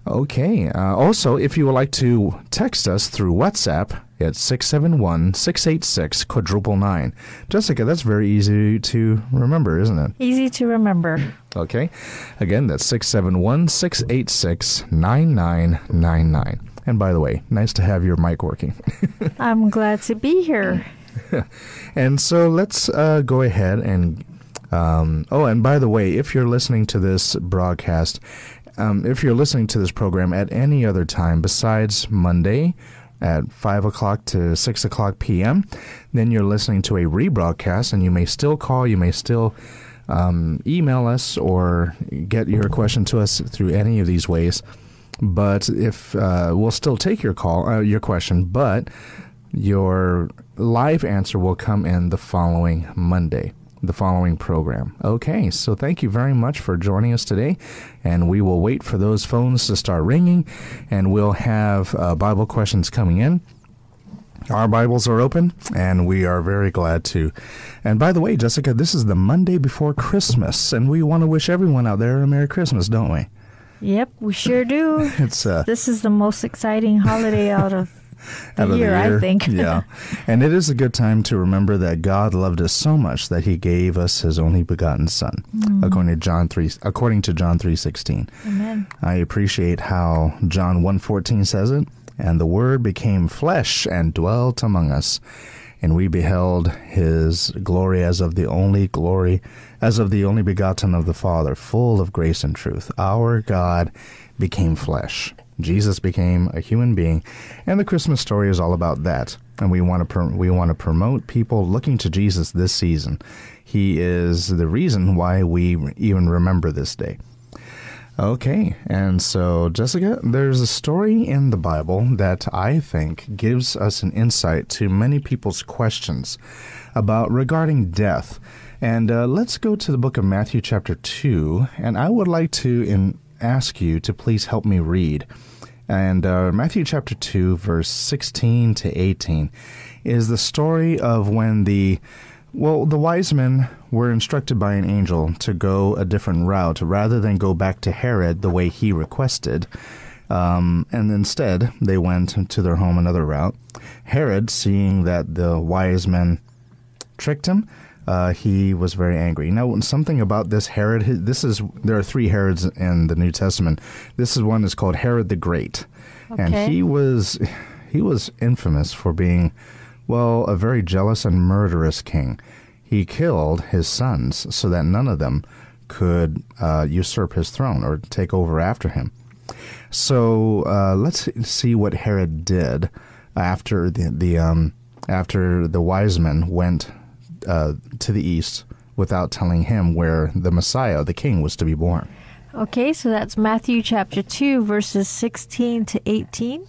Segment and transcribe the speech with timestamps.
[0.06, 0.69] Okay.
[0.69, 6.77] Uh, also, if you would like to text us through WhatsApp, it's 671 686 quadruple
[6.77, 7.15] nine.
[7.50, 10.12] Jessica, that's very easy to remember, isn't it?
[10.19, 11.34] Easy to remember.
[11.54, 11.91] Okay.
[12.41, 16.71] Again, that's 671 686 9999.
[16.87, 18.75] And by the way, nice to have your mic working.
[19.38, 20.87] I'm glad to be here.
[21.97, 24.25] and so let's uh, go ahead and.
[24.72, 28.19] Um, oh, and by the way, if you're listening to this broadcast
[28.78, 32.75] um, if you're listening to this program at any other time besides Monday
[33.21, 35.65] at 5 o'clock to 6 o'clock p.m.,
[36.12, 39.54] then you're listening to a rebroadcast, and you may still call, you may still
[40.09, 41.94] um, email us, or
[42.28, 44.62] get your question to us through any of these ways.
[45.21, 48.88] But if uh, we'll still take your call, uh, your question, but
[49.53, 53.52] your live answer will come in the following Monday
[53.82, 54.96] the following program.
[55.05, 57.56] Okay, so thank you very much for joining us today,
[58.02, 60.46] and we will wait for those phones to start ringing,
[60.90, 63.40] and we'll have uh, Bible questions coming in.
[64.49, 67.32] Our Bibles are open, and we are very glad to.
[67.82, 71.26] And by the way, Jessica, this is the Monday before Christmas, and we want to
[71.26, 73.26] wish everyone out there a Merry Christmas, don't we?
[73.81, 75.11] Yep, we sure do.
[75.19, 77.90] it's uh, this is the most exciting holiday out of
[78.57, 79.17] the of year, the year.
[79.17, 79.47] I think.
[79.49, 79.83] yeah.
[80.27, 83.45] And it is a good time to remember that God loved us so much that
[83.45, 85.45] he gave us his only begotten son.
[85.57, 85.87] Mm.
[85.87, 88.29] According to John 3 according to John 3:16.
[88.47, 88.87] Amen.
[89.03, 91.87] I appreciate how John 1:14 says it,
[92.19, 95.21] and the word became flesh and dwelt among us.
[95.83, 99.43] and we beheld his glory as of the only glory,
[99.81, 102.91] as of the only begotten of the Father, full of grace and truth.
[102.97, 103.93] Our God
[104.39, 105.35] became flesh.
[105.61, 107.23] Jesus became a human being,
[107.67, 109.37] and the Christmas story is all about that.
[109.58, 113.19] And we want to we want to promote people looking to Jesus this season.
[113.64, 117.19] He is the reason why we even remember this day.
[118.19, 124.03] Okay, and so Jessica, there's a story in the Bible that I think gives us
[124.03, 126.38] an insight to many people's questions
[126.94, 128.41] about regarding death.
[128.81, 132.50] And uh, let's go to the book of Matthew, chapter 2, and I would like
[132.53, 135.26] to in, ask you to please help me read.
[135.88, 139.50] And uh, Matthew chapter 2, verse 16 to 18
[140.04, 142.00] is the story of when the
[142.52, 147.20] well, the wise men were instructed by an angel to go a different route rather
[147.20, 149.66] than go back to Herod the way he requested.
[150.31, 153.54] Um, and instead, they went to their home another route.
[154.04, 156.40] Herod, seeing that the wise men
[157.19, 157.69] tricked him,
[158.06, 159.50] uh, he was very angry.
[159.50, 163.81] Now, something about this Herod, this is there are three Herods in the New Testament.
[164.17, 165.87] This is one is called Herod the Great,
[166.31, 166.43] okay.
[166.43, 167.38] and he was
[167.91, 169.53] he was infamous for being
[170.06, 172.38] well, a very jealous and murderous king.
[172.82, 175.44] He killed his sons so that none of them
[175.88, 179.12] could uh, usurp his throne or take over after him.
[179.91, 182.91] So uh, let's see what Herod did
[183.37, 184.73] after the, the um,
[185.08, 186.91] after the wise men went
[187.46, 188.64] uh, to the east
[188.96, 192.08] without telling him where the Messiah, the King, was to be born.
[192.54, 196.66] Okay, so that's Matthew chapter 2, verses 16 to 18.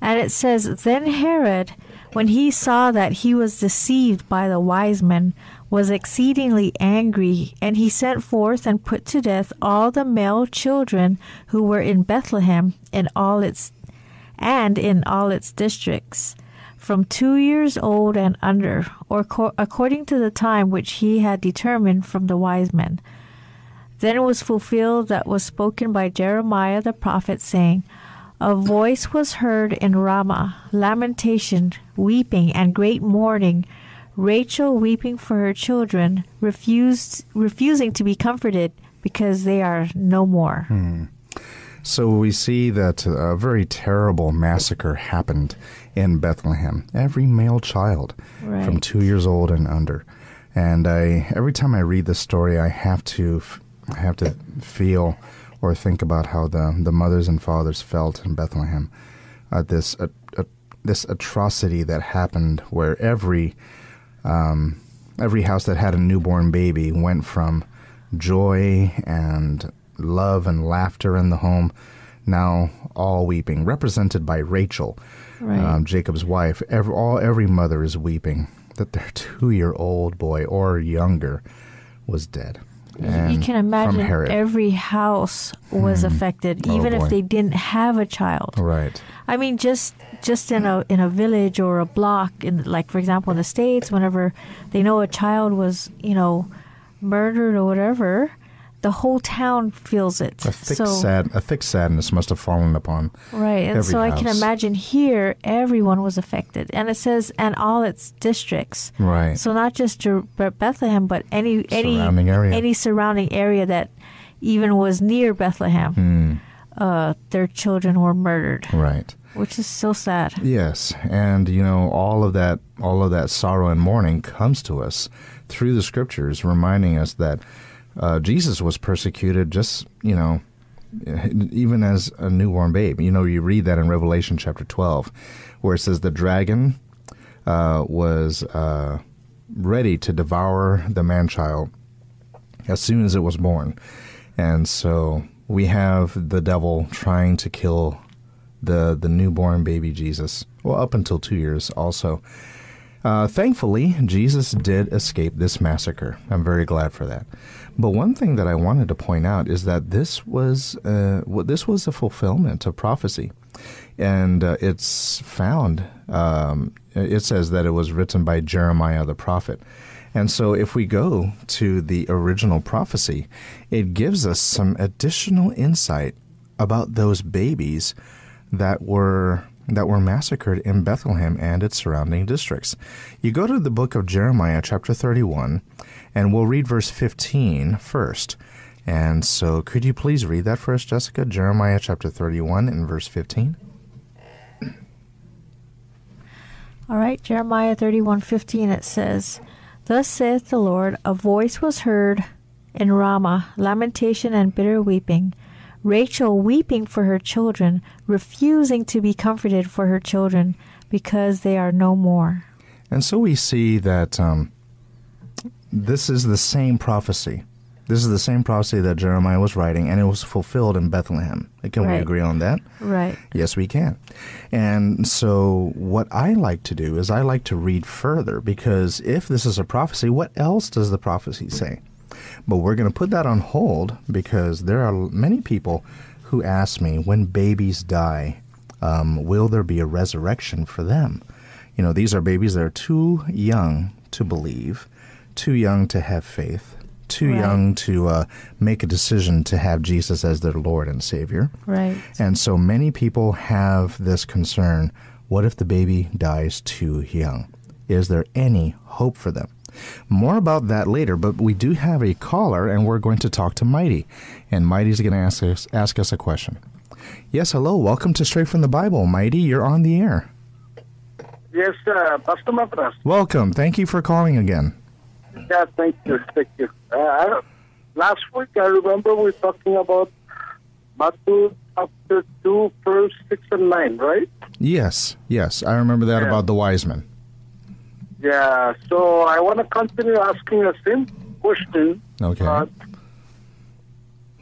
[0.00, 1.72] And it says, Then Herod
[2.12, 5.34] when he saw that he was deceived by the wise men,
[5.70, 11.18] was exceedingly angry, and he sent forth and put to death all the male children
[11.48, 13.72] who were in Bethlehem in all its
[14.38, 16.34] and in all its districts,
[16.88, 21.38] from two years old and under, or co- according to the time which he had
[21.38, 22.98] determined from the wise men.
[23.98, 27.84] Then it was fulfilled that was spoken by Jeremiah the prophet, saying,
[28.40, 33.66] a voice was heard in Ramah, lamentation, weeping, and great mourning.
[34.16, 40.64] Rachel weeping for her children, refused, refusing to be comforted because they are no more.
[40.68, 41.04] Hmm.
[41.82, 45.56] So we see that a very terrible massacre happened
[45.94, 46.86] in Bethlehem.
[46.92, 48.64] Every male child right.
[48.64, 50.04] from two years old and under.
[50.54, 53.42] And I, every time I read this story, I have to,
[53.94, 55.16] I have to feel
[55.60, 58.90] or think about how the, the mothers and fathers felt in Bethlehem
[59.50, 60.44] at this uh, uh,
[60.84, 63.54] this atrocity that happened, where every
[64.24, 64.80] um,
[65.18, 67.64] every house that had a newborn baby went from
[68.16, 71.72] joy and love and laughter in the home,
[72.26, 74.98] now all weeping, represented by Rachel,
[75.40, 75.58] right.
[75.58, 76.62] um, Jacob's wife.
[76.68, 81.42] Every, all every mother is weeping that their two year old boy or younger
[82.06, 82.60] was dead.
[83.00, 86.08] And you can imagine every house was hmm.
[86.08, 88.54] affected, oh, even if they didn't have a child.
[88.58, 89.00] Right.
[89.28, 92.98] I mean, just just in a in a village or a block, in like for
[92.98, 94.34] example in the states, whenever
[94.70, 96.50] they know a child was you know
[97.00, 98.32] murdered or whatever,
[98.82, 100.44] the whole town feels it.
[100.44, 103.68] A thick so, sad, a thick sadness must have fallen upon right.
[103.68, 104.12] And so house.
[104.12, 108.92] I can imagine here everyone was affected, and it says and all its districts.
[108.98, 109.36] Right.
[109.36, 110.06] So not just
[110.58, 112.56] Bethlehem, but any surrounding any area.
[112.56, 113.90] any surrounding area that
[114.40, 115.94] even was near Bethlehem.
[115.94, 116.34] Hmm.
[116.76, 118.72] Uh, their children were murdered.
[118.72, 119.12] Right.
[119.34, 120.34] Which is so sad.
[120.42, 124.80] Yes, and you know all of that, all of that sorrow and mourning comes to
[124.82, 125.08] us
[125.48, 127.40] through the scriptures, reminding us that
[127.98, 130.40] uh, Jesus was persecuted just, you know,
[131.52, 133.00] even as a newborn babe.
[133.00, 135.12] You know, you read that in Revelation chapter 12,
[135.60, 136.78] where it says the dragon
[137.46, 138.98] uh, was uh,
[139.54, 141.70] ready to devour the man child
[142.68, 143.78] as soon as it was born.
[144.36, 148.00] And so we have the devil trying to kill
[148.62, 152.22] the, the newborn baby Jesus, well, up until two years also.
[153.04, 156.18] Uh, thankfully, Jesus did escape this massacre.
[156.30, 157.26] I'm very glad for that.
[157.78, 161.68] But one thing that I wanted to point out is that this was uh, this
[161.68, 163.30] was a fulfillment of prophecy,
[163.96, 165.84] and uh, it's found.
[166.08, 169.60] Um, it says that it was written by Jeremiah the prophet.
[170.14, 173.28] And so, if we go to the original prophecy,
[173.70, 176.16] it gives us some additional insight
[176.58, 177.94] about those babies
[178.52, 182.74] that were that were massacred in Bethlehem and its surrounding districts.
[183.20, 185.60] You go to the book of Jeremiah, chapter 31,
[186.14, 188.36] and we'll read verse 15 first.
[188.86, 191.24] And so, could you please read that for us, Jessica?
[191.24, 193.56] Jeremiah chapter 31 and verse 15.
[196.90, 199.42] All right, Jeremiah 31:15 it says,
[199.84, 202.24] "Thus saith the Lord, a voice was heard
[202.74, 205.34] in Ramah, lamentation and bitter weeping,
[205.84, 210.54] Rachel weeping for her children, refusing to be comforted for her children,
[210.88, 212.44] because they are no more."
[212.90, 214.50] And so we see that um,
[215.72, 217.44] this is the same prophecy.
[217.88, 221.50] This is the same prophecy that Jeremiah was writing, and it was fulfilled in Bethlehem.
[221.72, 222.60] Can we agree on that?
[222.80, 223.16] Right.
[223.32, 223.96] Yes, we can.
[224.52, 229.26] And so, what I like to do is I like to read further because if
[229.26, 231.80] this is a prophecy, what else does the prophecy say?
[232.46, 235.82] But we're going to put that on hold because there are many people
[236.24, 238.42] who ask me when babies die,
[238.82, 241.22] um, will there be a resurrection for them?
[241.76, 244.88] You know, these are babies that are too young to believe,
[245.38, 246.76] too young to have faith,
[247.06, 247.38] too Right.
[247.38, 248.24] young to uh,
[248.58, 251.50] make a decision to have Jesus as their Lord and Savior.
[251.64, 251.96] Right.
[252.18, 254.90] And so many people have this concern
[255.28, 257.52] what if the baby dies too young?
[257.86, 259.48] Is there any hope for them?
[260.08, 263.54] More about that later, but we do have a caller and we're going to talk
[263.56, 264.06] to Mighty.
[264.50, 266.56] And Mighty's going to ask us, ask us a question.
[267.30, 267.76] Yes, hello.
[267.76, 269.04] Welcome to Straight from the Bible.
[269.06, 270.30] Mighty, you're on the air.
[271.52, 272.92] Yes, uh, Pastor Matras.
[273.04, 273.52] Welcome.
[273.52, 274.74] Thank you for calling again.
[275.50, 276.68] Yeah, thank you, thank you.
[276.92, 277.40] Uh,
[277.94, 280.10] last week, I remember we were talking about
[280.98, 284.28] Matthew chapter 2, verse 6 and 9, right?
[284.58, 285.62] Yes, yes.
[285.62, 286.28] I remember that Yeah.
[286.28, 287.04] about the wise men.
[288.20, 291.06] Yeah, so I want to continue asking the same
[291.40, 292.02] question.
[292.20, 292.44] Okay.
[292.44, 292.66] Uh,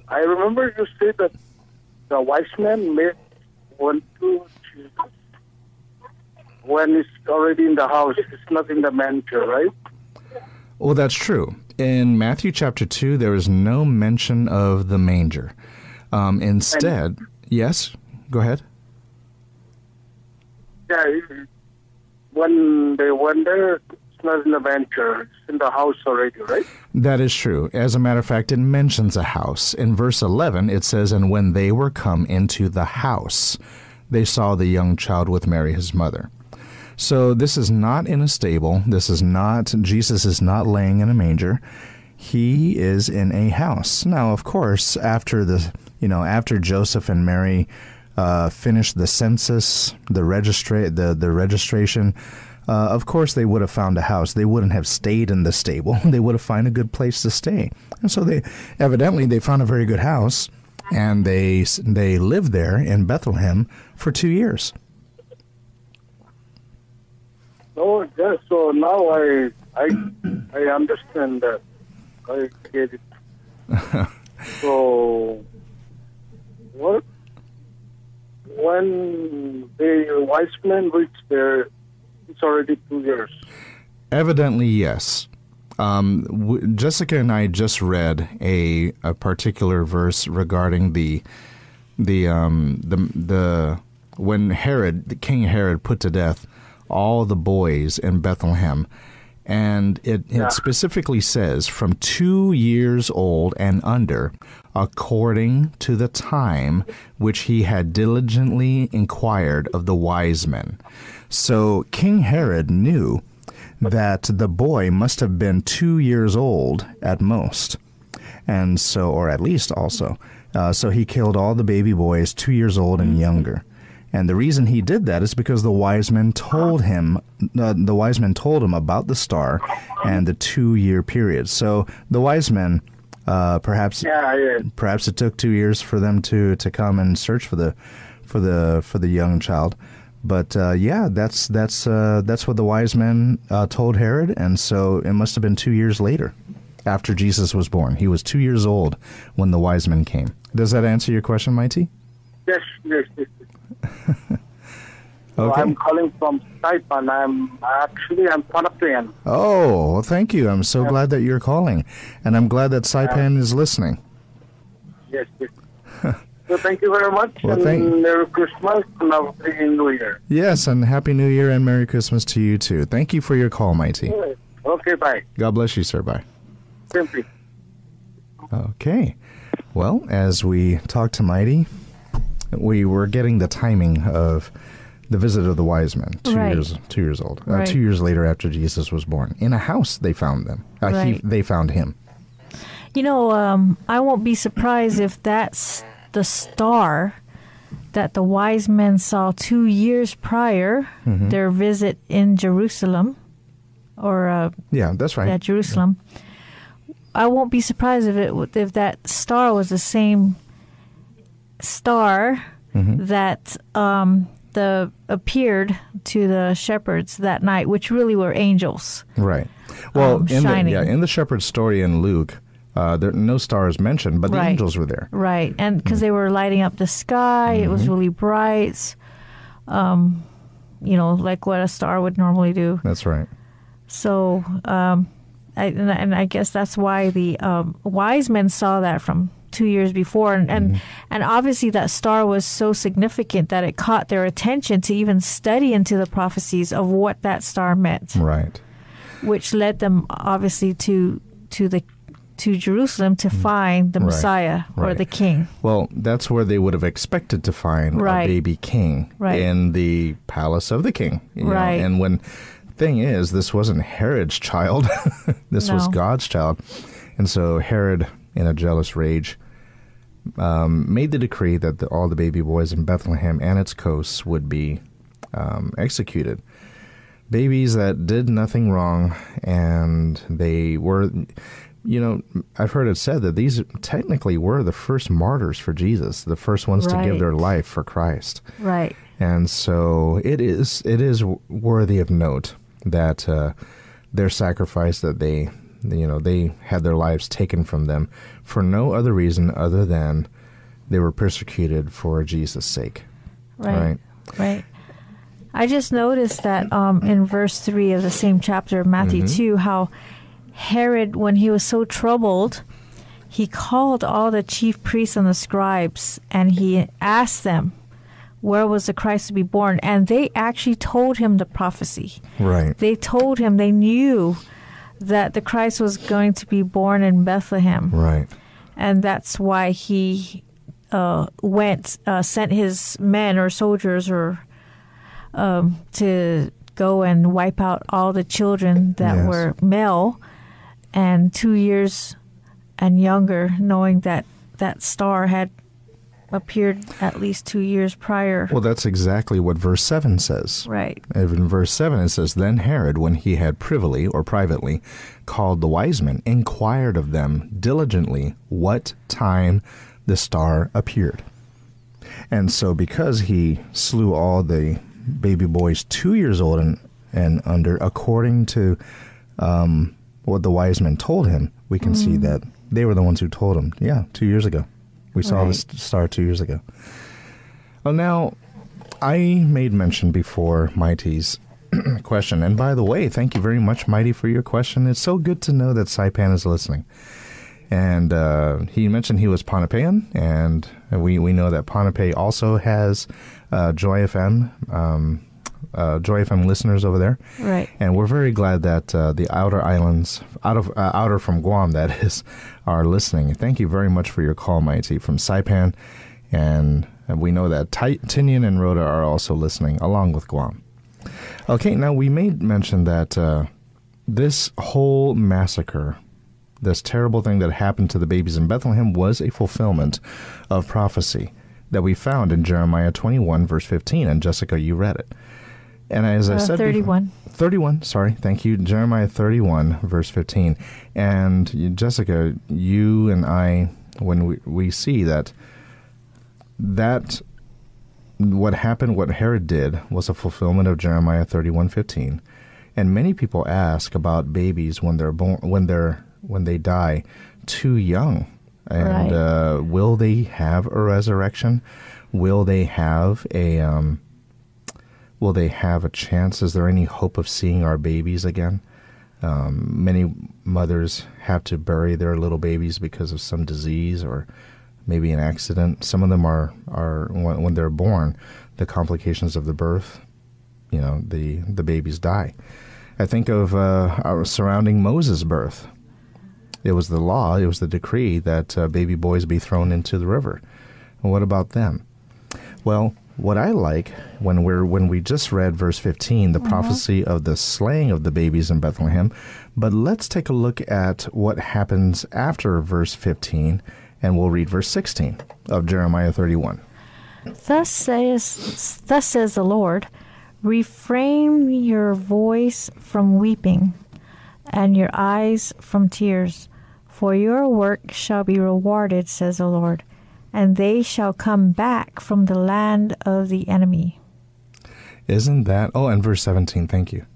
[0.09, 1.33] I remember you said that
[2.09, 3.13] the wise man made
[3.77, 5.11] one to Jesus
[6.63, 8.15] when it's already in the house.
[8.19, 9.69] It's not in the manger, right?
[10.79, 11.55] Well, that's true.
[11.79, 15.53] In Matthew chapter 2, there is no mention of the manger.
[16.13, 17.19] Um, instead,
[17.49, 17.93] yes,
[18.31, 18.63] go ahead.
[20.89, 21.05] Yeah,
[22.33, 25.23] when they went there, it's not in the manger.
[25.23, 26.65] It's in the house already, right?
[26.95, 27.71] That is true.
[27.73, 29.75] As a matter of fact, it mentions a house.
[29.75, 33.59] In verse 11, it says, And when they were come into the house,
[34.11, 36.31] they saw the young child with Mary, his mother.
[36.97, 38.83] So this is not in a stable.
[38.87, 41.61] This is not, Jesus is not laying in a manger.
[42.17, 44.07] He is in a house.
[44.07, 47.69] Now, of course, after the, you know, after Joseph and Mary
[48.17, 52.15] uh, finished the census, the registra- the, the registration,
[52.67, 54.33] uh, of course they would have found a house.
[54.33, 55.99] They wouldn't have stayed in the stable.
[56.05, 57.71] They would have found a good place to stay.
[58.01, 58.43] And so they,
[58.79, 60.49] evidently, they found a very good house,
[60.91, 64.73] and they they lived there in Bethlehem for two years.
[68.19, 68.37] Yeah.
[68.49, 69.89] So now I, I,
[70.55, 71.61] I understand that.
[72.29, 73.01] I get it.
[74.61, 75.45] so,
[76.73, 77.05] what?
[78.57, 81.69] When the wise men reached there,
[82.29, 83.31] it's already two years.
[84.11, 85.29] Evidently, yes.
[85.79, 91.23] Um, w- Jessica and I just read a a particular verse regarding the
[91.99, 93.81] the um the the
[94.17, 96.47] when Herod, the King Herod, put to death
[96.89, 98.87] all the boys in Bethlehem,
[99.45, 100.47] and it, Yeah.
[100.47, 104.33] it specifically says from two years old and under,
[104.75, 106.85] according to the time
[107.19, 110.79] which he had diligently inquired of the wise men.
[111.29, 113.21] So King Herod knew
[113.81, 117.77] that the boy must have been two years old at most,
[118.47, 120.17] and so, or at least also.
[120.55, 123.65] Uh, so he killed all the baby boys two years old and younger.
[124.13, 127.19] And the reason he did that is because the wise men told him,
[127.59, 129.61] uh, the wise men told him about the star
[130.05, 131.49] and the two-year period.
[131.49, 132.81] So the wise men,
[133.27, 134.59] uh, perhaps, Yeah, yeah.
[134.77, 137.75] perhaps it took two years for them to to come and search for the
[138.25, 139.75] for the for the young child.
[140.25, 144.59] But uh, yeah, that's that's uh, that's what the wise men uh, told Herod, and
[144.59, 146.33] so it must have been two years later,
[146.87, 147.97] after Jesus was born.
[147.97, 148.97] He was two years old
[149.35, 150.29] when the wise men came.
[150.55, 151.89] Does that answer your question, Mighty?
[152.47, 153.27] Yes, yes, yes.
[153.83, 154.39] Yes.
[155.37, 157.11] So I'm calling from Saipan.
[157.11, 159.13] I'm actually I'm Ponapean.
[159.27, 160.49] Oh, well, thank you.
[160.49, 161.85] I'm so glad that you're calling,
[162.25, 163.99] and I'm glad that Saipan is listening.
[165.11, 165.51] Yes, yes.
[166.49, 170.23] so thank you very much, Well, and thank- Merry Christmas and a Happy New Year.
[170.29, 172.87] Yes, and Happy New Year and Merry Christmas to you too.
[172.87, 174.11] Thank you for your call, Mighty.
[174.65, 175.23] Okay, bye.
[175.39, 176.01] God bless you, sir.
[176.01, 176.25] Bye.
[176.91, 177.25] Simply.
[178.53, 179.17] Okay.
[179.75, 181.67] Well, as we talk to Mighty,
[182.53, 184.51] we were getting the timing of
[185.09, 186.11] the visit of the wise men.
[186.25, 186.53] Two Right.
[186.53, 187.41] years, two years old.
[187.47, 187.67] Uh, Right.
[187.67, 190.65] two years later, after Jesus was born, in a house they found them.
[190.83, 191.95] Uh, he, they found him.
[192.95, 197.15] You know, um, I won't be surprised if that's the star
[197.93, 201.29] that the wise men saw two years prior Mm-hmm.
[201.29, 203.17] their visit in Jerusalem,
[203.97, 205.29] or uh, Yeah, that's right.
[205.29, 205.99] yeah, Jerusalem.
[207.15, 210.37] I won't be surprised if it if that star was the same
[211.61, 212.43] star
[212.75, 213.07] Mm-hmm.
[213.07, 219.07] that um, the appeared to the shepherds that night, which really were angels.
[219.17, 219.47] Right.
[219.95, 220.73] Well, um, in the, shining.
[220.75, 222.37] yeah, in the shepherd's story in Luke,
[222.75, 224.51] uh, there no stars mentioned, but the Right.
[224.51, 225.09] angels were there.
[225.11, 227.73] Right, and because they were lighting up the sky, it Mm-hmm.
[227.73, 228.95] was really bright.
[229.69, 230.23] Um,
[230.83, 232.79] you know, like what a star would normally do.
[232.85, 233.27] That's right.
[233.87, 235.09] So, um,
[235.57, 239.67] I, and, and I guess that's why the um, wise men saw that from two
[239.77, 241.13] years before, and and, Mm-hmm.
[241.15, 245.71] and obviously that star was so significant that it caught their attention to even study
[245.79, 248.61] into the prophecies of what that star meant, Right.
[249.23, 251.21] which led them obviously to
[251.57, 251.83] to the
[252.45, 254.03] to Jerusalem to find the Mm.
[254.03, 254.07] Right.
[254.15, 254.99] Messiah or Right.
[254.99, 255.49] the King.
[255.63, 258.25] Well, that's where they would have expected to find Right.
[258.29, 259.41] a baby king Right.
[259.41, 261.21] in the palace of the king.
[261.35, 261.53] you know.
[261.53, 261.81] Right.
[261.85, 262.21] And when
[262.77, 264.85] thing is, this wasn't Herod's child.
[265.51, 266.59] this was God's child.
[267.19, 269.39] And so Herod, in a jealous rage,
[270.37, 274.25] um, made the decree that the, all the baby boys in Bethlehem and its coasts
[274.27, 274.81] would be
[275.35, 276.43] um, executed.
[277.29, 281.11] Babies that did nothing wrong, and they were,
[281.85, 282.23] you know,
[282.57, 286.69] I've heard it said that these technically were the first martyrs for Jesus, the first
[286.69, 288.43] ones to give their life for Christ.
[288.61, 288.95] Right.
[289.19, 292.55] And so it is it is worthy of note
[292.85, 293.55] that uh,
[294.13, 295.51] their sacrifice that they
[295.93, 298.09] you know they had their lives taken from them
[298.43, 300.29] for no other reason other than
[300.89, 303.05] they were persecuted for Jesus' sake.
[303.59, 303.99] Right.
[304.39, 304.65] Right.
[305.55, 309.37] I just noticed that um, in verse 3 of the same chapter of Matthew Mm-hmm.
[309.37, 309.89] 2, how
[310.53, 312.63] Herod, when he was so troubled,
[313.29, 317.73] he called all the chief priests and the scribes and he asked them,
[318.43, 319.81] where was the Christ to be born?
[319.83, 322.21] And they actually told him the prophecy.
[322.39, 322.77] Right.
[322.77, 324.37] They told him, they knew
[325.01, 328.27] that the Christ was going to be born in Bethlehem Right.
[328.77, 330.43] and that's why he
[330.93, 334.39] uh, went uh, sent his men or soldiers or
[335.35, 339.27] um, to go and wipe out all the children that Yes.
[339.29, 340.21] were male
[340.95, 342.17] and two years
[342.79, 344.25] and younger, knowing that
[344.59, 345.51] that star had
[346.37, 348.49] appeared at least two years prior.
[348.53, 350.67] Well, that's exactly what verse 7 says.
[350.69, 351.03] right.
[351.15, 354.81] And In verse 7, it says, Then Herod, when he had privily or privately
[355.27, 359.63] called the wise men, inquired of them diligently what time
[360.07, 361.25] the star appeared.
[362.31, 364.79] And so, because he slew all the
[365.21, 366.79] baby boys two years old and,
[367.13, 368.79] and under, according to
[369.39, 373.21] um, what the wise men told him, we can see that they were the ones
[373.21, 374.65] who told him, yeah, two years ago.
[375.17, 375.47] We saw Right.
[375.49, 376.61] this star two years ago.
[377.83, 378.35] Well, now,
[379.01, 381.39] I made mention before Mighty's
[382.03, 384.87] question, and by the way, thank you very much, Mighty, for your question.
[384.87, 386.85] It's so good to know that Saipan is listening.
[387.71, 393.09] And uh, he mentioned he was Ponapean, and we, we know that Ponape also has
[393.51, 395.26] uh, Joy FM, um,
[395.77, 397.19] uh, Joy FM listeners over there.
[397.39, 397.69] Right.
[397.79, 401.71] And we're very glad that uh, the outer islands, out of uh, outer from Guam,
[401.73, 402.25] that is,
[402.67, 403.35] are listening.
[403.35, 405.75] Thank you very much for your call, Mighty, from Saipan,
[406.33, 410.65] and we know that Ti- Tinian and Rota are also listening, along with Guam.
[411.49, 413.45] Okay, now we made mention that uh,
[414.09, 415.97] this whole massacre,
[416.61, 420.01] this terrible thing that happened to the babies in Bethlehem, was a fulfillment
[420.51, 421.33] of prophecy
[421.71, 424.09] that we found in Jeremiah 21, verse 15.
[424.09, 425.13] And Jessica, you read it.
[425.91, 427.11] And as I Uh, said, before- 31.
[427.31, 428.57] 31, sorry, thank you.
[428.57, 430.57] Jeremiah 31, verse 15.
[430.95, 435.33] And Jessica, you and I, when we, we see that,
[436.59, 437.21] that
[438.19, 442.21] what happened, what Herod did, was a fulfillment of Jeremiah 31, 15.
[442.77, 447.05] And many people ask about babies when they're born, when they're when they die
[447.47, 448.27] too young,
[448.69, 449.13] and Right.
[449.13, 451.63] uh, will they have a resurrection?
[452.13, 454.01] Will they have a um,
[455.21, 456.43] will they have a chance?
[456.43, 458.61] Is there any hope of seeing our babies again?
[459.23, 460.13] Um, many
[460.45, 464.27] mothers have to bury their little babies because of some disease or
[464.87, 465.85] maybe an accident.
[465.85, 468.17] Some of them are are when, when they're born,
[468.59, 470.01] the complications of the birth,
[470.71, 472.35] you know, the the babies die.
[472.99, 475.69] I think of uh, our surrounding Moses' birth.
[476.63, 479.99] It was the law, it was the decree that uh, baby boys be thrown into
[479.99, 480.43] the river.
[481.03, 481.87] Well, what about them?
[482.65, 486.49] Well, what I like when we're when we just read verse 15, the mm-hmm.
[486.49, 489.13] prophecy of the slaying of the babies in Bethlehem,
[489.57, 493.63] but let's take a look at what happens after verse 15
[494.03, 496.61] and we'll read verse 16 of Jeremiah 31.
[497.47, 499.89] Thus says, thus says the Lord,
[500.43, 503.75] refrain your voice from weeping,
[504.51, 506.49] and your eyes from tears,
[506.87, 509.83] for your work shall be rewarded, says the Lord,
[510.37, 513.99] and they shall come back from the land of the enemy.
[515.09, 515.71] Isn't that?
[515.75, 517.07] Oh, and verse 17, thank you.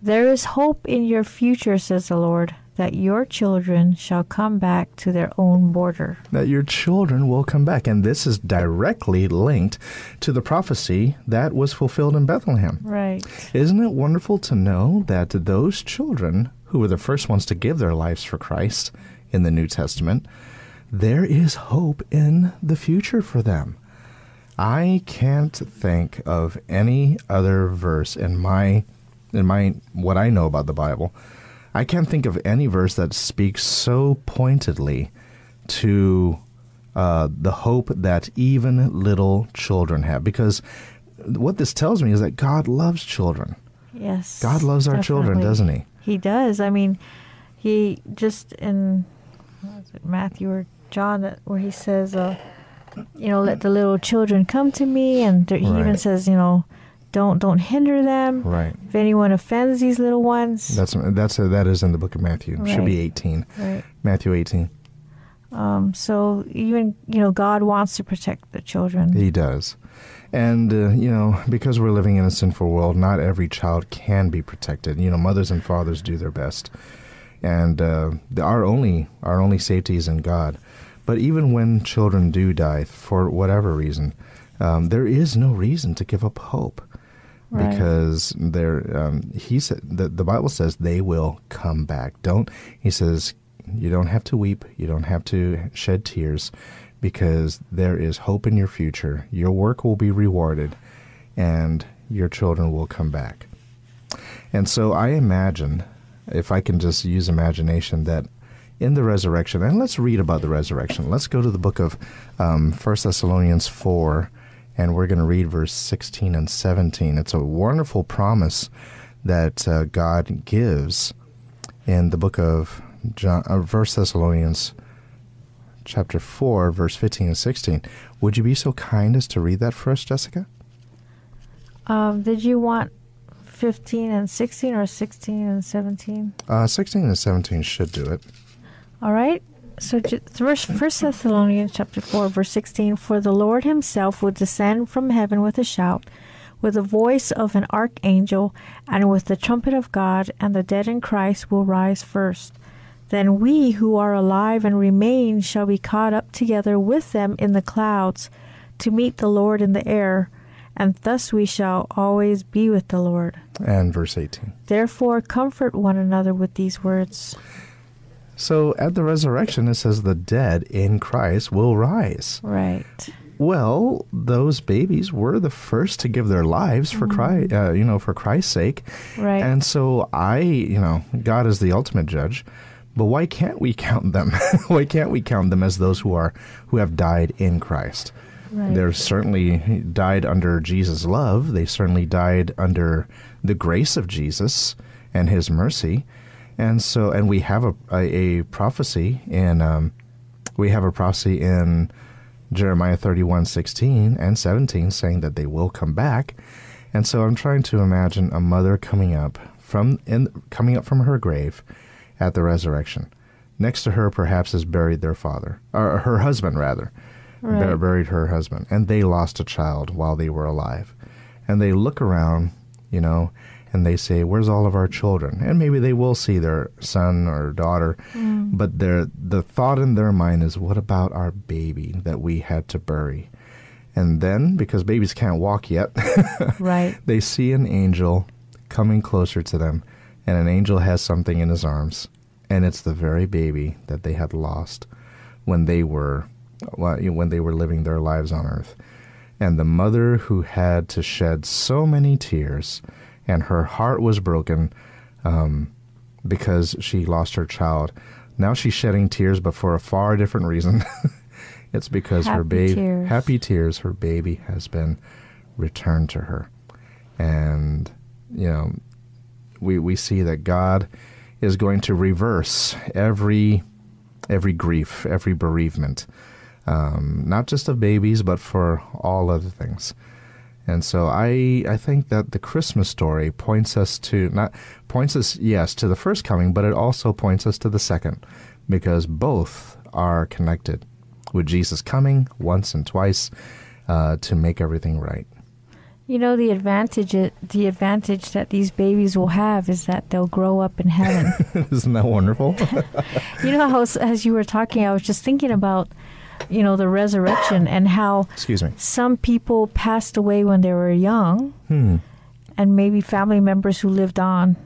[0.00, 4.94] There is hope in your future, says the Lord, that your children shall come back
[4.96, 6.18] to their own border.
[6.30, 7.88] That your children will come back.
[7.88, 9.78] And this is directly linked
[10.20, 12.78] to the prophecy that was fulfilled in Bethlehem.
[12.82, 13.20] Right.
[13.52, 17.78] Isn't it wonderful to know that those children who were the first ones to give
[17.78, 18.92] their lives for Christ
[19.32, 20.26] in the New Testament,
[20.90, 23.76] there is hope in the future for them.
[24.58, 28.84] I can't think of any other verse in my
[29.32, 31.14] in my what I know about the Bible.
[31.74, 35.10] I can't think of any verse that speaks so pointedly
[35.68, 36.38] to
[36.96, 40.24] uh, the hope that even little children have.
[40.24, 40.62] Because
[41.24, 43.54] what this tells me is that God loves children.
[43.92, 44.42] Yes.
[44.42, 45.84] God loves our children, doesn't He?
[46.00, 46.58] He does.
[46.58, 46.98] I mean,
[47.56, 49.04] he just in
[49.60, 52.36] what is it, Matthew or John where he says, uh,
[53.14, 56.34] you know, let the little children come to me, and there, he even says, you
[56.34, 56.64] know,
[57.12, 58.42] don't don't hinder them.
[58.42, 58.74] Right.
[58.88, 62.56] If anyone offends these little ones, That's that's that is in the book of Matthew.
[62.66, 63.46] Should be eighteen.
[63.58, 63.84] right.
[64.02, 64.70] Matthew eighteen.
[65.50, 69.12] Um, so even you know, God wants to protect the children.
[69.12, 69.76] He does.
[70.30, 74.28] And, uh, you know, because we're living in a sinful world, not every child can
[74.28, 75.00] be protected.
[75.00, 76.70] You know, mothers and fathers do their best.
[77.42, 80.58] And uh, our only our only safety is in God.
[81.08, 84.12] But even when children do die for whatever reason,
[84.60, 86.82] um, there is no reason to give up hope.
[87.50, 87.70] Right.
[87.70, 92.20] Because there, um, he said the, the Bible says they will come back.
[92.20, 93.32] Don't he says
[93.72, 96.52] you don't have to weep, you don't have to shed tears,
[97.00, 99.26] because there is hope in your future.
[99.30, 100.76] Your work will be rewarded,
[101.38, 103.46] and your children will come back.
[104.52, 105.84] And so I imagine,
[106.26, 108.26] if I can just use imagination, that
[108.80, 111.10] in the resurrection, and let's read about the resurrection.
[111.10, 111.98] Let's go to the book of
[112.38, 114.30] um, 1 Thessalonians 4,
[114.76, 117.18] and we're going to read verse 16 and 17.
[117.18, 118.70] It's a wonderful promise
[119.24, 121.12] that uh, God gives
[121.86, 122.82] in the book of
[123.14, 124.74] John, uh, 1 Thessalonians
[125.84, 127.82] chapter 4, verse 15 and 16.
[128.20, 130.46] Would you be so kind as to read that for us, Jessica?
[131.88, 132.92] Um, did you want
[133.44, 136.34] fifteen and sixteen or sixteen and seventeen?
[136.46, 138.22] Uh, 16 and 17 should do it.
[139.00, 139.42] All right.
[139.80, 145.40] So, First Thessalonians chapter four, verse sixteen: For the Lord Himself will descend from heaven
[145.40, 146.06] with a shout,
[146.60, 148.52] with the voice of an archangel,
[148.88, 152.54] and with the trumpet of God, and the dead in Christ will rise first.
[153.10, 157.52] Then we who are alive and remain shall be caught up together with them in
[157.52, 158.30] the clouds,
[158.78, 160.28] to meet the Lord in the air,
[160.76, 163.38] and thus we shall always be with the Lord.
[163.64, 164.52] And verse 18.
[164.66, 167.36] Therefore, comfort one another with these words.
[168.38, 172.40] So at the resurrection, it says the dead in Christ will rise.
[172.44, 172.84] Right.
[173.36, 177.98] Well, those babies were the first to give their lives for Christ, uh, you know,
[177.98, 178.84] for Christ's sake.
[179.16, 179.42] Right.
[179.42, 182.44] And so I, you know, God is the ultimate judge.
[182.96, 184.32] But why can't we count them?
[184.68, 186.32] why can't we count them as those who are
[186.68, 188.12] who have died in Christ?
[188.52, 188.72] Right.
[188.72, 189.58] They're certainly
[189.92, 191.52] died under Jesus' love.
[191.52, 193.08] They certainly died under
[193.42, 194.76] the grace of Jesus
[195.12, 196.04] and His mercy.
[196.58, 199.92] And so, and we have a a, a prophecy in um,
[200.56, 201.90] we have a prophecy in
[202.52, 206.34] Jeremiah thirty one sixteen and seventeen saying that they will come back.
[206.92, 211.00] And so, I'm trying to imagine a mother coming up from in coming up from
[211.00, 211.62] her grave
[212.18, 213.12] at the resurrection.
[213.60, 216.90] Next to her, perhaps, is buried their father, or her husband, rather.
[217.40, 217.64] Right.
[217.64, 220.94] Bur- buried her husband, and they lost a child while they were alive.
[221.46, 222.50] And they look around,
[222.90, 223.30] you know,
[223.72, 227.26] and they say, "Where's all of our children?" And maybe they will see their son
[227.26, 228.56] or daughter, mm.
[228.56, 232.68] but their the thought in their mind is, "What about our baby that we had
[232.68, 233.30] to bury?"
[233.94, 235.90] And then, because babies can't walk yet,
[236.60, 236.96] Right.
[237.04, 238.26] they see an angel
[238.68, 239.82] coming closer to them,
[240.26, 242.06] and an angel has something in his arms,
[242.48, 244.86] and it's the very baby that they had lost
[245.44, 246.26] when they were
[246.76, 248.76] well, you know, when they were living their lives on earth.
[249.40, 252.82] And the mother who had to shed so many tears,
[253.28, 254.72] and her heart was broken
[255.24, 255.70] um,
[256.26, 257.92] because she lost her child.
[258.38, 260.82] Now she's shedding tears, but for a far different reason.
[261.72, 263.08] it's because her baby, tears.
[263.08, 264.98] happy tears, her baby has been
[265.56, 266.48] returned to her.
[267.18, 267.90] And,
[268.34, 268.72] you know,
[269.60, 270.88] we, we see that God
[271.40, 273.62] is going to reverse every
[274.30, 276.06] every grief, every bereavement.
[276.66, 279.94] um, not just of babies, but for all other things.
[280.68, 284.54] And so I I think that the Christmas story points us to not
[284.86, 288.24] points us yes to the first coming, but it also points us to the second,
[288.68, 290.84] because both are connected
[291.32, 293.30] with Jesus coming once and twice
[293.88, 295.26] uh, to make everything right.
[296.06, 300.60] You know the advantage the advantage that these babies will have is that they'll grow
[300.60, 301.32] up in heaven.
[301.72, 302.56] Isn't that wonderful?
[303.44, 305.88] you know how as you were talking, I was just thinking about
[306.48, 310.90] you know the resurrection and how excuse me some people passed away when they were
[310.90, 311.96] young, hmm.
[312.56, 314.56] and maybe family members who lived on.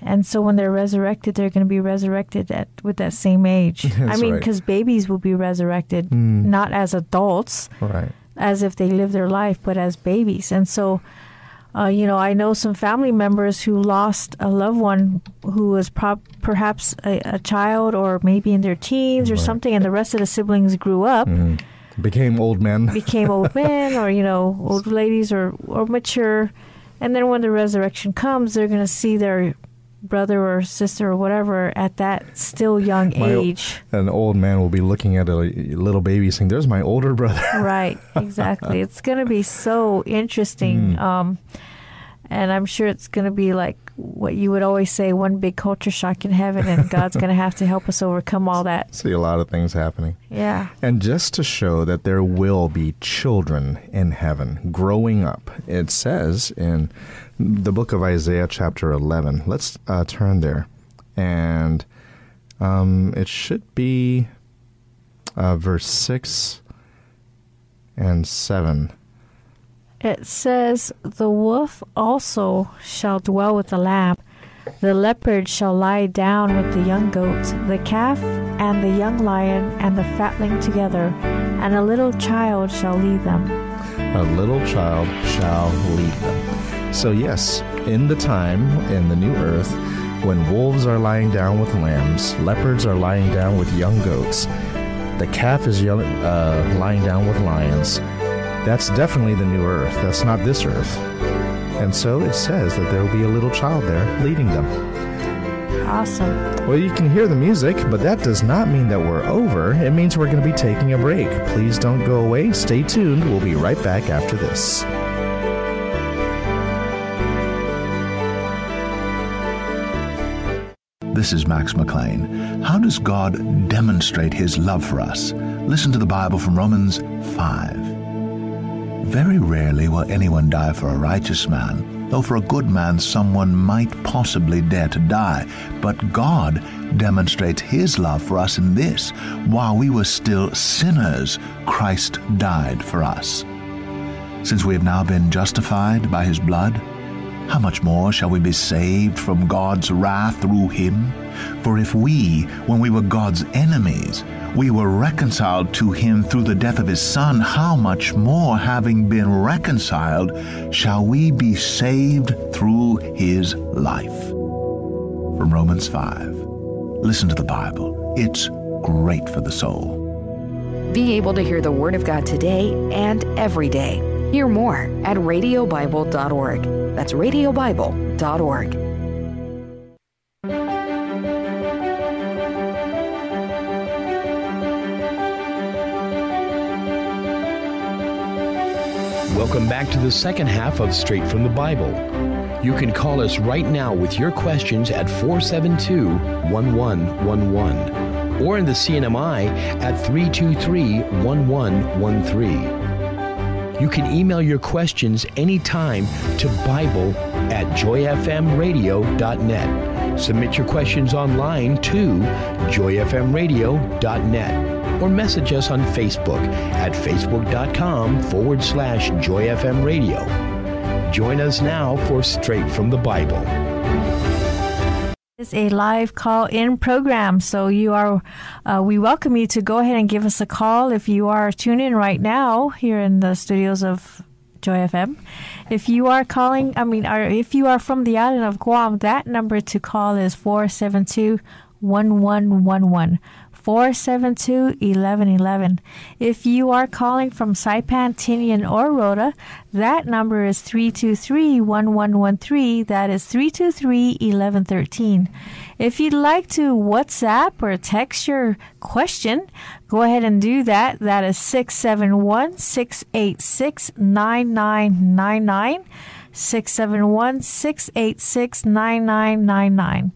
[0.00, 3.84] And so when they're resurrected, they're going to be resurrected at with that same age.
[3.98, 4.38] I mean, right.
[4.38, 6.44] because babies will be resurrected Mm.
[6.44, 10.52] not as adults, right as if they live their life, but as babies.
[10.52, 11.00] And so,
[11.76, 15.90] uh, you know, I know some family members who lost a loved one who was
[15.90, 19.42] prob- perhaps a, a child or maybe in their teens or Right.
[19.44, 21.60] something, and the rest of the siblings grew up, Mm.
[22.00, 22.86] became old men.
[22.92, 26.50] became old men or, you know, old ladies or, or mature.
[27.00, 29.54] And then when the resurrection comes, they're going to see their
[30.08, 33.80] brother or sister or whatever at that still young My age.
[33.92, 37.42] An old man will be looking at a little baby saying, "There's my older brother."
[37.60, 40.98] right exactly it's going to be so interesting Mm.
[41.00, 41.38] um,
[42.30, 45.56] and i'm sure it's going to be like what you would always say one big
[45.56, 48.94] culture shock in heaven and god's going to have to help us overcome all that
[49.00, 50.16] See a lot of things happening.
[50.30, 55.90] yeah And just to show that there will be children in heaven growing up, it
[55.90, 56.90] says in
[57.38, 59.44] the book of Isaiah, chapter 11.
[59.46, 60.66] Let's uh, turn there.
[61.16, 61.84] And
[62.60, 64.28] um, it should be
[65.36, 66.62] uh, verse 6
[67.96, 68.92] and 7.
[70.00, 74.14] it says the wolf also shall dwell with the lamb
[74.80, 78.22] the leopard shall lie down with the young goat the calf
[78.60, 81.12] and the young lion and the fatling together
[81.62, 83.50] and a little child shall lead them
[84.16, 86.47] A little child shall lead them.
[86.92, 89.70] So, yes, in the time, in the new earth,
[90.24, 94.46] when wolves are lying down with lambs, leopards are lying down with young goats,
[95.18, 98.00] the calf is young, uh, lying down with lions,
[98.64, 99.94] that's definitely the new earth.
[99.94, 100.96] That's not this earth.
[101.80, 104.66] And so it says that there will be a little child there leading them.
[105.86, 109.72] awesome Well, you can hear the music, but that does not mean that we're over.
[109.72, 111.28] It means we're going to be taking a break.
[111.48, 112.52] Please don't go away.
[112.52, 113.24] Stay tuned.
[113.24, 114.82] We'll be right back after this.
[121.18, 122.62] This is Max McLean.
[122.62, 125.32] How does God demonstrate his love for us?
[125.32, 126.98] Listen to the Bible from Romans
[127.34, 127.74] 5.
[129.04, 133.52] Very rarely will anyone die for a righteous man, though for a good man someone
[133.52, 135.44] might possibly dare to die.
[135.82, 136.62] But God
[136.98, 139.10] demonstrates his love for us in this
[139.48, 143.44] while we were still sinners, Christ died for us.
[144.44, 146.80] Since we have now been justified by his blood,
[147.48, 151.12] how much more shall we be saved from God's wrath through him?
[151.62, 156.54] For if we, when we were God's enemies, we were reconciled to him through the
[156.54, 160.32] death of his Son, how much more, having been reconciled,
[160.74, 164.28] shall we be saved through his life?
[164.28, 166.34] From Romans 5.
[167.00, 168.14] Listen to the Bible.
[168.16, 168.48] It's
[168.82, 170.04] great for the soul.
[170.92, 173.96] Be able to hear the Word of God today and every day.
[174.32, 176.87] Hear more at radiobible.org.
[176.98, 178.74] That's radiobible.org.
[189.36, 191.86] Welcome back to the second half of Straight from the Bible.
[192.64, 196.08] You can call us right now with your questions at 472
[196.52, 199.46] 1111 or in the CNMI
[199.80, 202.77] at 323 1113.
[203.80, 206.06] You can email your questions anytime
[206.38, 207.16] to Bible
[207.52, 210.20] at joyfmradio.net.
[210.20, 212.18] Submit your questions online to
[212.70, 216.40] joyfmradio.net or message us on Facebook
[216.74, 220.48] at facebook.com forward slash joyfmradio.
[221.12, 223.67] Join us now for Straight from the Bible.
[225.38, 228.20] Is a live call-in program, so you are.
[228.66, 231.52] Uh, we welcome you to go ahead and give us a call if you are
[231.52, 234.20] tuned in right now here in the studios of
[234.62, 235.16] Joy FM.
[235.70, 238.98] If you are calling, I mean, or if you are from the island of Guam,
[238.98, 241.38] that number to call is 472
[241.78, 243.20] 1111.
[243.62, 245.80] 472 1111.
[246.18, 249.34] If you are calling from Saipan, Tinian, or Rota,
[249.72, 252.84] that number is 323 1113.
[252.84, 255.28] That is 323 1113.
[255.78, 259.48] If you'd like to WhatsApp or text your question,
[259.88, 260.98] go ahead and do that.
[260.98, 265.84] That is 671 686 9999.
[266.38, 270.12] 671 686 9999.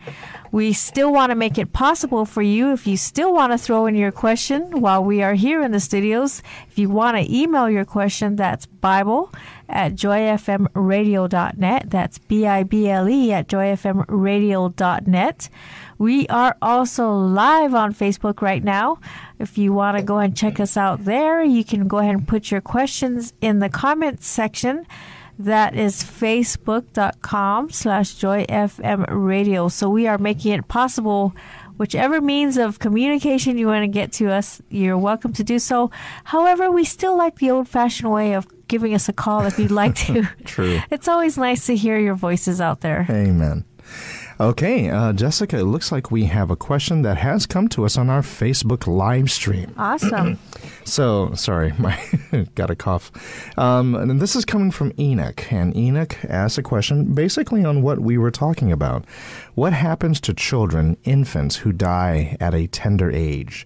[0.53, 3.87] We still want to make it possible for you if you still want to throw
[3.87, 6.43] in your question while we are here in the studios.
[6.69, 9.33] If you want to email your question, that's Bible
[9.67, 11.89] at joyfmradio.net.
[11.89, 15.49] That's B I B L E at joyfmradio.net.
[15.97, 18.99] We are also live on Facebook right now.
[19.39, 22.29] If you want to go and check us out there, you can go ahead and
[22.29, 24.87] put your questions in the comments section.
[25.45, 29.69] That is facebook.com slash joyfm radio.
[29.69, 31.35] So we are making it possible
[31.79, 35.91] whichever means of communication you want to get to us, you're welcome to do so.
[36.23, 39.73] However, we still like the old fashioned way of giving us a call if you'd
[39.73, 40.23] like to.
[40.45, 40.81] True.
[40.93, 43.05] It's always nice to hear your voices out there.
[43.11, 43.65] Amen.
[44.43, 47.97] Okay, uh, Jessica, it looks like we have a question that has come to us
[47.97, 49.73] on our Facebook live stream.
[49.79, 50.39] Awesome.
[50.85, 51.97] So, sorry, my
[52.57, 53.13] got a cough.
[53.57, 58.01] Um, and this is coming from Enoch, and Enoch asked a question basically on what
[58.01, 59.05] we were talking about.
[59.55, 63.65] What happens to children, infants who die at a tender age?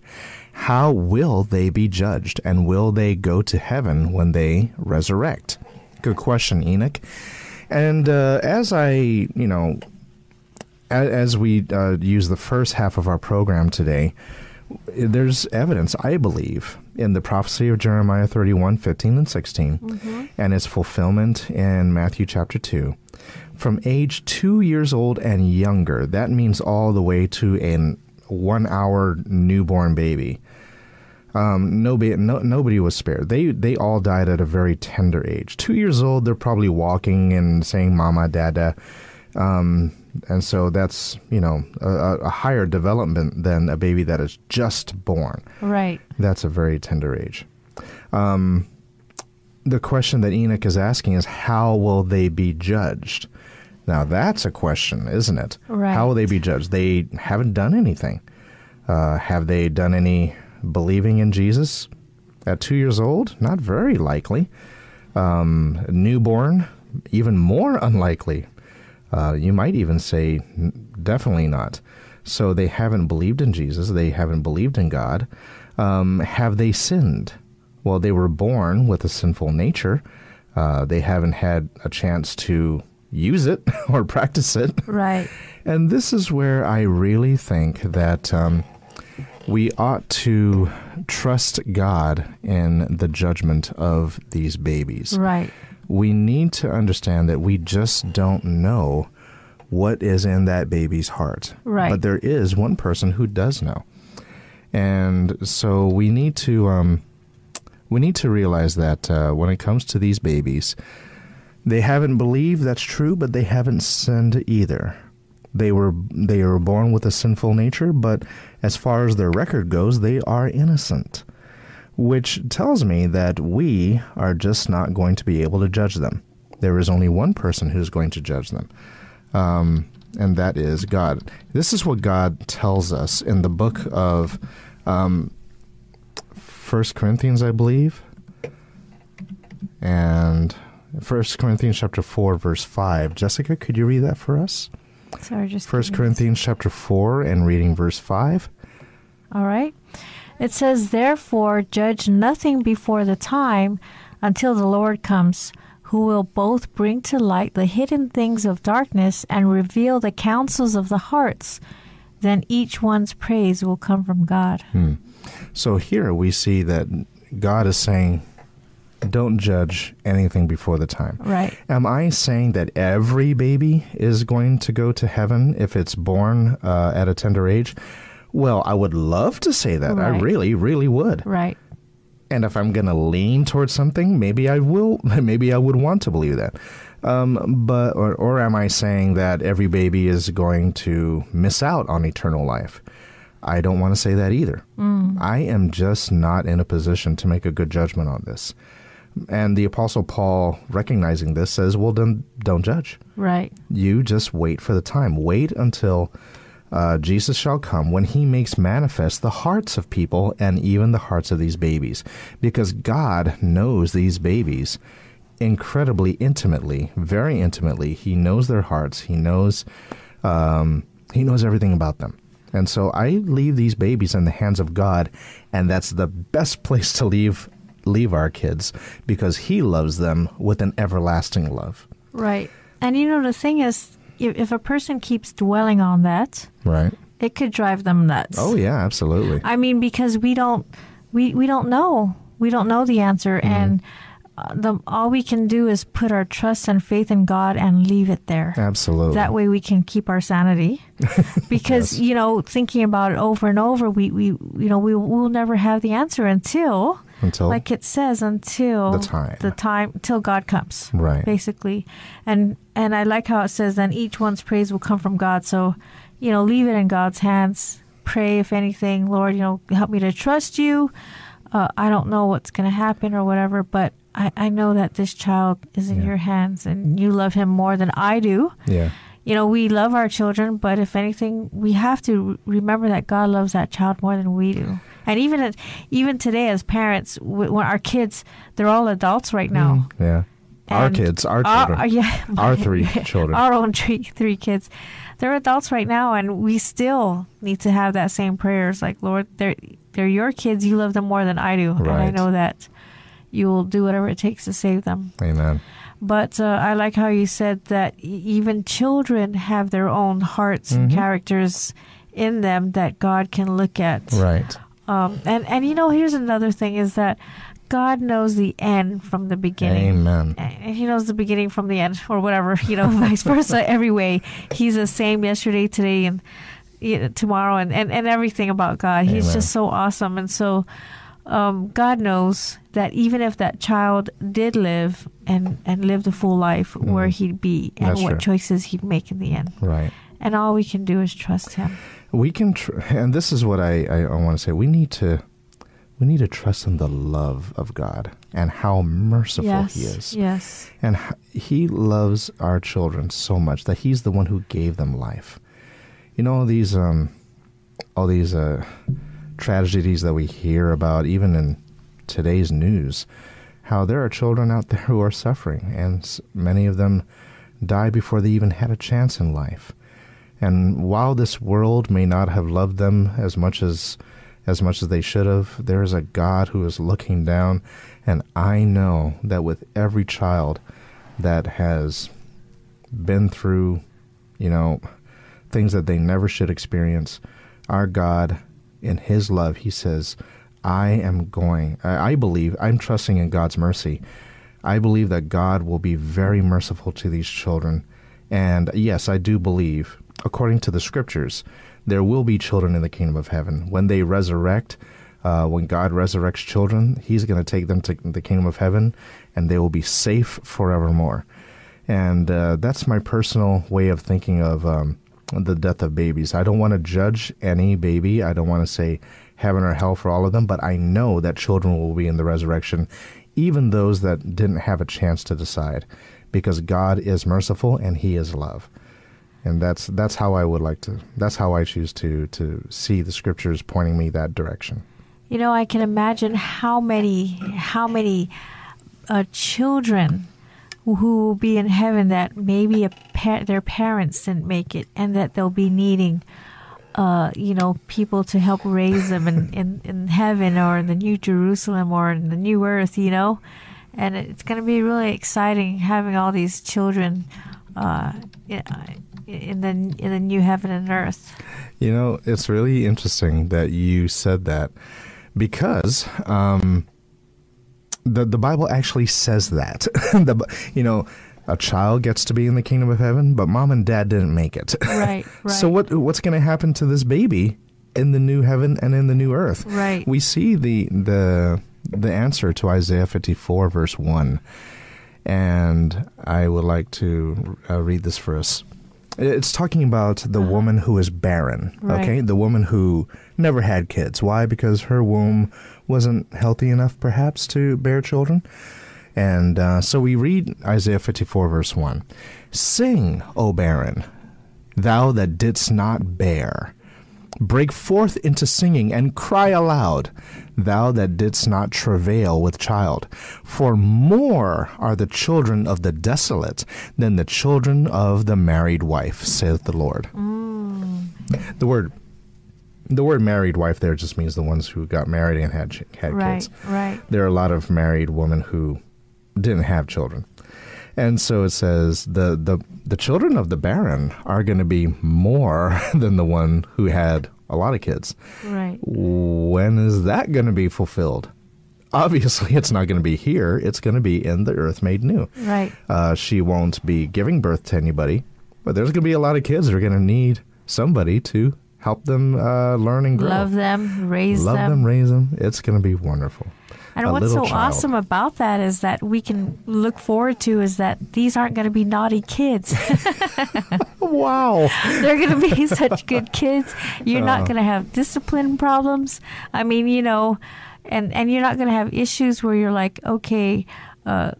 [0.52, 5.56] How will they be judged, and will they go to heaven when they resurrect?
[6.02, 7.00] Good question, Enoch.
[7.70, 9.80] And uh, as I, you know,
[10.90, 14.14] as, as we uh, use the first half of our program today,
[14.88, 20.24] there's evidence, I believe, in the prophecy of Jeremiah 31, 15, and 16, mm-hmm.
[20.36, 22.96] and its fulfillment in Matthew chapter 2.
[23.54, 27.96] From age two years old and younger, that means all the way to a
[28.30, 30.40] one hour newborn baby.
[31.34, 33.28] Um, nobody, no, nobody was spared.
[33.28, 35.56] They they all died at a very tender age.
[35.56, 38.74] Two years old, they're probably walking and saying "mama, dada,"
[39.34, 39.92] um,
[40.28, 45.04] and so that's you know a, a, higher development than a baby that is just
[45.04, 45.42] born.
[45.60, 46.00] Right.
[46.18, 47.44] That's a very tender age.
[48.12, 48.68] Um,
[49.64, 53.28] the question that Enoch is asking is how will they be judged?
[53.86, 55.58] Now that's a question, isn't it?
[55.68, 55.92] Right.
[55.92, 56.70] How will they be judged?
[56.70, 58.20] They haven't done anything.
[58.88, 60.34] Uh, have they done any
[60.72, 61.88] believing in Jesus
[62.46, 63.40] at two years old?
[63.40, 64.48] Not very likely.
[65.14, 66.66] Um, newborn,
[67.10, 68.46] even more unlikely.
[69.12, 70.40] Uh, you might even say,
[71.02, 71.80] definitely not.
[72.24, 73.90] So they haven't believed in Jesus.
[73.90, 75.26] They haven't believed in God.
[75.78, 77.34] Um, have they sinned?
[77.84, 80.02] Well, they were born with a sinful nature.
[80.56, 84.72] Uh, they haven't had a chance to use it or practice it.
[84.86, 85.28] Right.
[85.68, 88.62] And this is where I really think that um,
[89.48, 90.70] we ought to
[91.08, 95.18] trust God in the judgment of these babies.
[95.18, 95.52] Right
[95.88, 99.08] we need to understand that we just don't know
[99.70, 101.54] what is in that baby's heart.
[101.64, 101.90] Right.
[101.90, 103.84] But there is one person who does know.
[104.72, 107.02] And so we need to um,
[107.88, 110.76] we need to realize that uh, when it comes to these babies,
[111.64, 114.96] they haven't believed that's true, but they haven't sinned either.
[115.54, 118.24] They were they were born with a sinful nature, but
[118.62, 121.24] as far as their record goes, they are innocent
[121.96, 126.22] which tells me that we are just not going to be able to judge them.
[126.60, 128.68] There is only one person who's going to judge them,
[129.34, 131.30] um, and that is God.
[131.52, 134.38] This is what God tells us in the book of
[134.86, 135.30] um,
[136.34, 138.02] First Corinthians, I believe,
[139.80, 140.54] and
[141.00, 143.14] First Corinthians chapter four, verse five.
[143.14, 144.70] Jessica, could you read that for us?
[145.20, 148.48] Sorry, just First Corinthians chapter four and reading verse five.
[149.32, 149.74] All right.
[150.38, 153.78] It says, Therefore, judge nothing before the time
[154.20, 159.24] until the Lord comes, who will both bring to light the hidden things of darkness
[159.30, 161.60] and reveal the counsels of the hearts.
[162.20, 164.62] Then each one's praise will come from God.
[164.72, 164.94] Hmm.
[165.52, 166.86] So here we see that
[167.38, 168.22] God is saying,
[169.10, 171.18] don't judge anything before the time.
[171.20, 171.56] Right.
[171.68, 176.56] Am I saying that every baby is going to go to heaven if it's born
[176.62, 177.74] uh, at a tender age?
[178.36, 179.94] Well, I would love to say that.
[179.94, 180.12] Right.
[180.12, 181.24] I really, really would.
[181.24, 181.56] Right.
[182.30, 185.00] And if I'm going to lean towards something, maybe I will.
[185.04, 186.56] Maybe I would want to believe that.
[187.02, 191.88] Um, but or, or am I saying that every baby is going to miss out
[191.88, 192.82] on eternal life?
[193.42, 194.62] I don't want to say that either.
[194.76, 195.18] Mm.
[195.18, 198.52] I am just not in a position to make a good judgment on this.
[199.30, 202.98] And the Apostle Paul, recognizing this, says, "Well, then don't judge.
[203.16, 203.50] Right.
[203.70, 205.16] You just wait for the time.
[205.16, 206.12] Wait until
[206.72, 210.98] uh, Jesus shall come when he makes manifest the hearts of people and even the
[210.98, 212.02] hearts of these babies.
[212.40, 214.78] Because God knows these babies
[215.40, 217.94] incredibly intimately, very intimately.
[217.94, 219.00] He knows their hearts.
[219.00, 219.64] He knows,
[220.24, 222.18] um, he knows everything about them.
[222.52, 225.10] And so I leave these babies in the hands of God,
[225.52, 227.48] and that's the best place to leave
[227.84, 228.72] leave our kids
[229.06, 231.86] because He loves them with an everlasting love.
[232.12, 232.50] Right.
[232.80, 236.92] And you know the thing is, if, if a person keeps dwelling on that, Right.
[237.20, 238.36] it could drive them nuts.
[238.38, 239.40] Oh yeah, absolutely.
[239.44, 240.66] I mean, because we don't,
[241.12, 243.52] we we don't know, we don't know the answer, Mm-hmm.
[243.52, 243.82] and
[244.38, 247.86] uh, the all we can do is put our trust and faith in God and
[247.86, 248.52] leave it there.
[248.58, 249.14] Absolutely.
[249.14, 250.82] That way, we can keep our sanity.
[251.48, 255.28] Because you know, thinking about it over and over, we we you know we will
[255.30, 259.36] never have the answer until, Until like it says, until The time.
[259.40, 260.90] the time till God comes.
[260.92, 261.24] Right.
[261.24, 261.86] Basically,
[262.26, 265.44] and and I like how it says then each one's praise will come from God.
[265.44, 265.74] So,
[266.20, 267.82] you know, leave it in God's hands.
[268.04, 270.90] Pray if anything, Lord, you know, help me to trust you.
[271.52, 274.94] Uh, I don't know what's going to happen or whatever, but I, I know that
[274.94, 276.06] this child is in Yeah.
[276.06, 278.52] your hands and you love him more than I do.
[278.66, 278.90] yeah.
[279.26, 283.28] You know, we love our children, but if anything, we have to remember that God
[283.28, 284.78] loves that child more than we do.
[285.04, 285.56] And even at,
[285.90, 288.24] even today, as parents, when our kids,
[288.54, 289.88] they're all adults right now.
[289.98, 290.22] Mm, yeah.
[290.68, 291.80] Our kids, our our- children.
[291.80, 293.34] Uh, yeah, Our three children.
[293.34, 294.70] our own three three kids.
[295.18, 298.80] They're adults right now, and we still need to have that same prayers.
[298.82, 299.54] Like Lord, they're
[299.92, 300.64] they're your kids.
[300.66, 302.68] You love them more than I do, and I know that
[303.30, 305.12] you will do whatever it takes to save them.
[305.22, 305.60] Amen.
[306.00, 310.88] But uh, I like how you said that even children have their own hearts and
[310.90, 310.98] Mm-hmm.
[310.98, 311.72] characters
[312.12, 314.12] in them that God can look at.
[314.12, 314.56] Right.
[314.88, 317.18] Um, and and you know, here's another thing: is that
[317.68, 320.34] God knows the end from the beginning Amen.
[320.38, 323.90] and he knows the beginning from the end or whatever you know vice versa every
[323.90, 324.20] way
[324.52, 326.22] he's the same yesterday today and
[326.78, 329.34] you know, tomorrow and, and, and everything about god he's Amen.
[329.34, 330.64] just so awesome and so
[331.26, 336.36] um, god knows that even if that child did live and, and lived a full
[336.36, 337.88] life where he'd be and Mm.
[337.88, 338.34] That's what true.
[338.34, 339.92] choices he'd make in the end Right.
[340.20, 341.76] and all we can do is trust him
[342.12, 344.52] We can, tr- and this is what I, I, I want to say.
[344.52, 345.22] We need to,
[345.98, 350.14] we need to trust in the love of God and how merciful yes He is,
[350.14, 350.96] yes and
[351.32, 355.40] He loves our children so much that He's the one who gave them life.
[356.14, 357.08] You know all these, um,
[357.96, 358.64] all these uh,
[359.36, 361.56] tragedies that we hear about, even in
[362.06, 363.06] today's news,
[363.62, 367.02] how there are children out there who are suffering, and many of them
[367.64, 369.72] die before they even had a chance in life.
[370.40, 373.96] And while this world may not have loved them as much as
[374.46, 377.62] as much as they should have, there is a God who is looking down,
[378.06, 380.60] and I know that with every child
[381.18, 382.08] that has
[382.92, 383.80] been through,
[384.38, 384.80] you know,
[385.50, 387.18] things that they never should experience,
[387.68, 388.38] our God
[388.86, 390.16] in his love, he says,
[390.64, 394.02] I am going I, I believe I'm trusting in God's mercy.
[394.64, 397.84] I believe that God will be very merciful to these children.
[398.30, 401.44] And yes, I do believe, according to the scriptures,
[401.86, 403.70] there will be children in the kingdom of heaven.
[403.70, 404.76] When they resurrect,
[405.22, 408.94] uh, when God resurrects children, He's going to take them to the kingdom of heaven
[409.36, 411.24] and they will be safe forevermore.
[411.86, 414.98] And uh, that's my personal way of thinking of um,
[415.32, 416.34] the death of babies.
[416.34, 418.22] I don't want to judge any baby.
[418.22, 419.00] I don't want to say
[419.36, 422.16] heaven or hell for all of them, but I know that children will be in
[422.16, 422.88] the resurrection,
[423.34, 425.84] even those that didn't have a chance to decide,
[426.32, 428.70] because God is merciful and He is love.
[429.44, 430.98] And that's that's how I would like to.
[431.16, 434.82] That's how I choose to to see the scriptures pointing me that direction.
[435.28, 438.30] You know, I can imagine how many, how many
[439.08, 440.26] uh, children
[440.94, 445.34] who will be in heaven that maybe pa- their parents didn't make it, and that
[445.34, 446.22] they'll be needing,
[446.94, 450.94] uh, you know, people to help raise them in, in, in heaven or in the
[450.94, 453.40] New Jerusalem or in the New Earth, you know,
[453.94, 457.24] and it's going to be really exciting having all these children
[457.74, 458.12] uh,
[458.48, 458.62] in
[459.26, 461.34] in the in the new heaven and earth.
[461.78, 464.70] You know, it's really interesting that you said that
[465.36, 466.86] because um,
[468.06, 469.80] the the Bible actually says that.
[470.12, 470.36] the,
[470.74, 471.06] you know,
[471.46, 474.34] a child gets to be in the kingdom of heaven, but mom and dad didn't
[474.34, 474.74] make it.
[474.82, 475.50] Right, right.
[475.52, 477.58] so what what's going to happen to this baby
[477.94, 479.64] in the new heaven and in the new earth?
[479.66, 480.06] Right.
[480.08, 484.40] We see the the the answer to Isaiah 54 verse 1.
[485.24, 488.64] And I would like to uh, read this for us.
[489.18, 491.86] It's talking about the woman who is barren, Uh-huh.
[491.94, 492.02] Right.
[492.02, 492.20] okay?
[492.20, 494.22] The woman who never had kids.
[494.22, 494.46] Why?
[494.46, 495.50] Because her womb
[495.88, 498.42] wasn't healthy enough, perhaps, to bear children.
[499.14, 502.02] And uh, so we read Isaiah 54, verse 1.
[502.50, 504.04] Sing, O barren,
[504.76, 506.74] thou that didst not bear.
[507.38, 510.10] Break forth into singing and cry aloud,
[510.56, 513.08] thou that didst not travail with child.
[513.44, 516.64] For more are the children of the desolate
[516.96, 520.08] than the children of the married wife, saith the Lord.
[520.14, 521.08] Mm.
[521.58, 521.92] The word
[522.88, 526.14] the word married wife there just means the ones who got married and had had
[526.14, 526.50] right, kids.
[526.66, 527.00] Right.
[527.10, 528.80] There are a lot of married women who
[529.40, 530.24] didn't have children.
[530.96, 534.86] And so it says the, the, the children of the barren are going to be
[535.02, 538.14] more than the one who had a lot of kids.
[538.44, 538.78] Right.
[538.82, 541.30] When is that going to be fulfilled?
[541.92, 543.58] Obviously, it's not going to be here.
[543.58, 545.28] It's going to be in the earth made new.
[545.38, 545.72] Right.
[545.88, 548.24] Uh, she won't be giving birth to anybody,
[548.64, 551.20] but there's going to be a lot of kids that are going to need somebody
[551.20, 551.56] to
[551.86, 553.28] help them uh, learn and grow.
[553.28, 554.62] Love them, raise Love them.
[554.62, 555.24] Love them, raise them.
[555.46, 556.46] It's going to be wonderful.
[556.96, 557.52] And A what's so child.
[557.52, 561.66] awesome about that is that we can look forward to is that these aren't going
[561.72, 562.74] to be naughty kids.
[564.00, 564.68] Wow.
[565.02, 566.74] They're going to be such good kids.
[567.04, 567.26] You're Uh.
[567.26, 569.20] not going to have discipline problems.
[569.52, 570.38] I mean, you know,
[570.86, 573.66] and and you're not going to have issues where you're like, okay,
[574.06, 574.30] uh,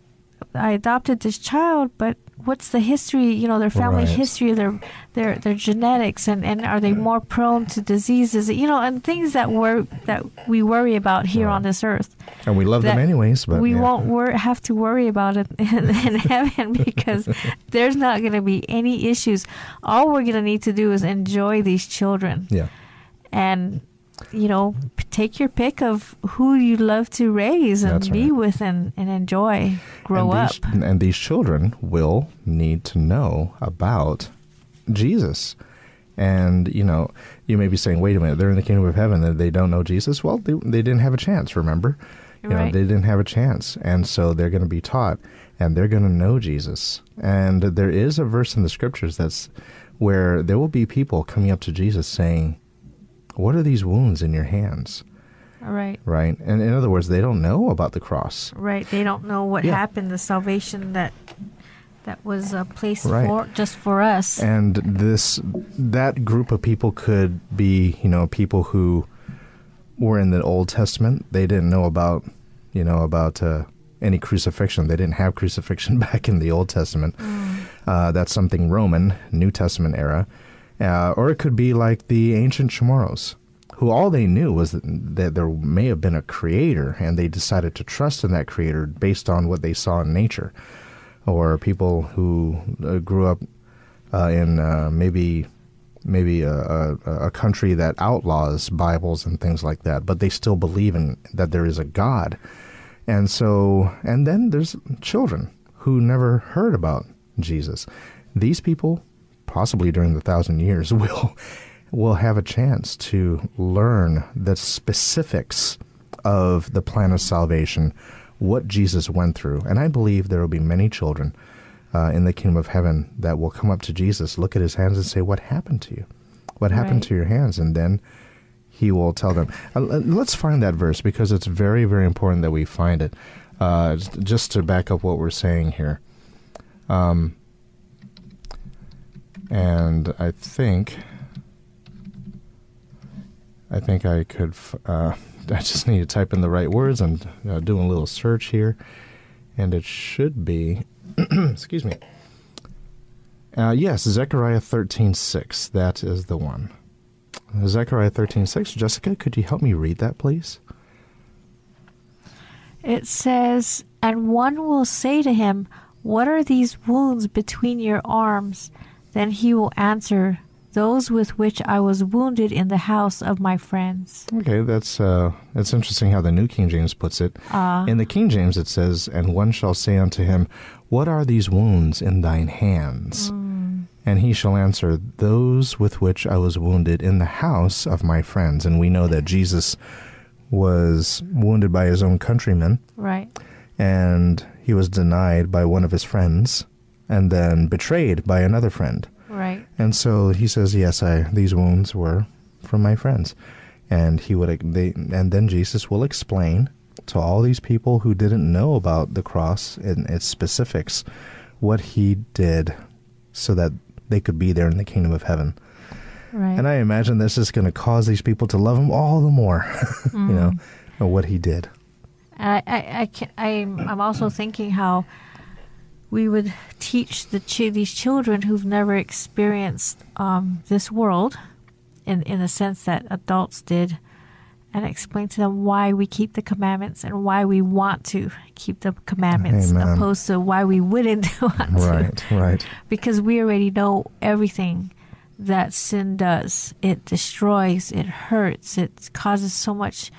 [0.55, 2.17] I adopted this child, but
[2.47, 3.33] what's the history?
[3.35, 4.19] You know, their family Right.
[4.23, 4.81] history, their
[5.15, 8.49] their their genetics, and and are they more prone to diseases?
[8.49, 12.17] You know, and things that wor- that we worry about here on this earth
[12.47, 13.81] And we love them anyways, but we yeah.
[13.81, 17.29] won't wor- have to worry about it in, in heaven because
[17.71, 19.45] there's not going to be any issues.
[19.83, 22.69] All we're going to need to do is enjoy these children Yeah.
[23.33, 23.81] and
[24.33, 24.75] you know
[25.11, 28.39] take your pick of who you love to raise and That's be right.
[28.39, 34.29] with and, and enjoy grow and up And these children will need to know about
[34.93, 35.57] Jesus.
[36.19, 37.11] And, you know,
[37.47, 39.51] you may be saying, wait a minute, they're in the kingdom of heaven and they
[39.51, 40.25] don't know Jesus.
[40.25, 41.99] Well, they, they didn't have a chance, remember?
[42.43, 43.77] You know, they didn't have a chance.
[43.83, 45.19] And so they're going to be taught
[45.59, 47.03] and they're going to know Jesus.
[47.21, 49.49] And there is a verse in the scriptures that's
[49.99, 52.61] where there will be people coming up to Jesus saying,
[53.37, 55.05] What are these wounds in your hands?
[55.61, 55.99] Right.
[56.05, 56.39] Right?
[56.41, 58.53] And in other words, they don't know about the cross.
[58.55, 59.75] right they don't know what Yeah.
[59.77, 61.13] happened the salvation that
[62.05, 63.27] that was uh, placed Right.
[63.27, 65.41] for just for us and this
[65.77, 69.07] that group of people could be you know people who
[69.99, 72.23] were in the old testament they didn't know about
[72.73, 73.65] you know about uh,
[74.01, 77.15] any crucifixion they didn't have crucifixion back in the old testament
[77.89, 80.27] uh, that's something roman new testament era
[80.81, 83.35] uh, or it could be like the ancient chamorros
[83.77, 87.29] who all they knew was that, that there may have been a creator and they
[87.29, 90.53] decided to trust in that creator based on what they saw in nature
[91.27, 93.39] or people who uh, grew up
[94.15, 95.47] uh, in uh, maybe
[96.05, 100.55] maybe a, a, a country that outlaws Bibles and things like that, but they still
[100.55, 102.39] believe in that there is a God.
[103.09, 107.07] And so, and then there's children who never heard about
[107.41, 107.87] Jesus.
[108.37, 109.03] These people,
[109.57, 111.35] possibly during the thousand years, will
[111.91, 115.79] will have a chance to learn the specifics
[116.25, 117.95] of the plan of salvation,
[118.39, 119.61] what Jesus went through.
[119.63, 121.35] And I believe there will be many children
[121.95, 124.75] uh, in the kingdom of heaven that will come up to Jesus, look at his
[124.75, 126.05] hands, and say, What happened to you?
[126.59, 127.09] What happened Right.
[127.09, 127.59] to your hands?
[127.59, 128.03] And then
[128.69, 129.51] he will tell them.
[129.75, 133.15] Uh, let's find that verse because it's very, very important that we find it.
[133.59, 133.97] Uh,
[134.33, 136.01] just to back up what we're saying here.
[136.91, 137.37] Um,
[139.51, 140.99] and I think.
[143.71, 144.55] I think I could.
[144.85, 145.15] Uh,
[145.51, 147.01] I just need to type in the right words.
[147.01, 148.77] I'm uh, doing a little search here,
[149.57, 150.85] and it should be.
[151.19, 151.97] excuse me.
[153.57, 155.69] Uh, yes, Zechariah thirteen six.
[155.69, 156.73] That is the one.
[157.65, 158.73] Zechariah thirteen six.
[158.73, 160.59] Jessica, could you help me read that, please?
[162.87, 165.67] It says, And one will say to him,
[166.05, 168.71] What are these wounds between your arms?
[169.17, 170.41] Then he will answer,
[170.75, 174.27] Those with which I was wounded in the house of my friends.
[174.41, 177.39] Okay, that's uh, that's interesting how the New King James puts it.
[177.51, 177.87] Ah.
[177.87, 180.47] in the King James, it says, "And one shall say unto him,
[180.91, 183.31] What are these wounds in thine hands?"
[184.09, 188.21] And he shall answer, Those with which I was wounded in the house of my
[188.23, 188.67] friends.
[188.67, 189.77] And we know that Jesus
[190.51, 193.29] was wounded by his own countrymen, Right.
[193.79, 196.67] and he was denied by one of his friends,
[197.09, 199.09] and then betrayed by another friend.
[199.29, 199.67] Right.
[199.79, 202.27] And so he says, "Yes, I these wounds were
[202.61, 203.35] from my friends."
[203.89, 206.71] And he would they and then Jesus will explain
[207.07, 211.05] to all these people who didn't know about the cross and its specifics
[211.61, 212.75] what he did
[213.33, 213.73] so that
[214.09, 215.55] they could be there in the kingdom of heaven.
[216.33, 216.59] Right.
[216.59, 219.31] And I imagine this is going to cause these people to love him all the
[219.31, 219.65] more,
[220.13, 220.53] you know,
[220.99, 221.09] mm.
[221.09, 221.69] what he did.
[222.39, 225.07] I, I, I can, I'm, I'm also thinking how
[226.11, 231.37] we would teach the ch- these children who've never experienced um, this world,
[232.05, 233.99] in in the sense that adults did,
[234.73, 238.81] and explain to them why we keep the commandments and why we want to keep
[238.81, 239.89] the commandments, Amen.
[239.89, 242.67] opposed to why we wouldn't want to Right, right.
[242.89, 244.93] because we already know everything
[245.39, 246.73] that sin does.
[246.83, 250.11] It destroys, it hurts, it causes so much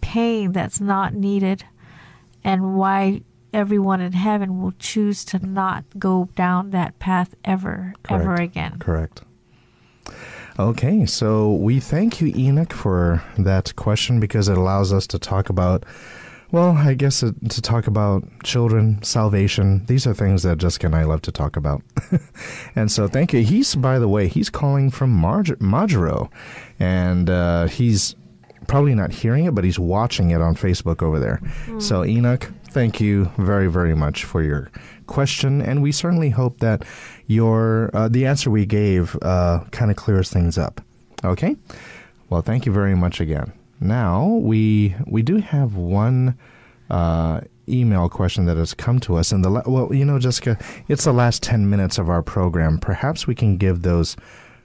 [0.00, 1.64] pain that's not needed,
[2.44, 3.22] and why
[3.52, 8.78] everyone in heaven will choose to not go down that path ever, ever again.
[8.78, 9.22] Correct.
[10.58, 15.48] Okay, so we thank you, Enoch, for that question because it allows us to talk
[15.48, 15.84] about,
[16.50, 19.86] well, I guess it, to talk about children, salvation.
[19.86, 21.82] These are things that Jessica and I love to talk about.
[22.76, 23.42] and so thank you.
[23.42, 26.30] He's, by the way, he's calling from Marge- Majuro,
[26.78, 28.14] and uh, he's
[28.66, 31.40] probably not hearing it, but he's watching it on Facebook over there.
[31.80, 34.70] So, Enoch, thank you very, very much for your
[35.06, 36.84] question, and we certainly hope that
[37.26, 40.80] your uh, the answer we gave uh, kind of clears things up.
[41.24, 41.56] Okay.
[42.30, 43.52] Well, thank you very much again.
[43.80, 46.38] Now we we do have one
[46.90, 50.58] uh, email question that has come to us, and the la- well, you know, Jessica,
[50.88, 52.78] it's the last ten minutes of our program.
[52.78, 54.16] Perhaps we can give those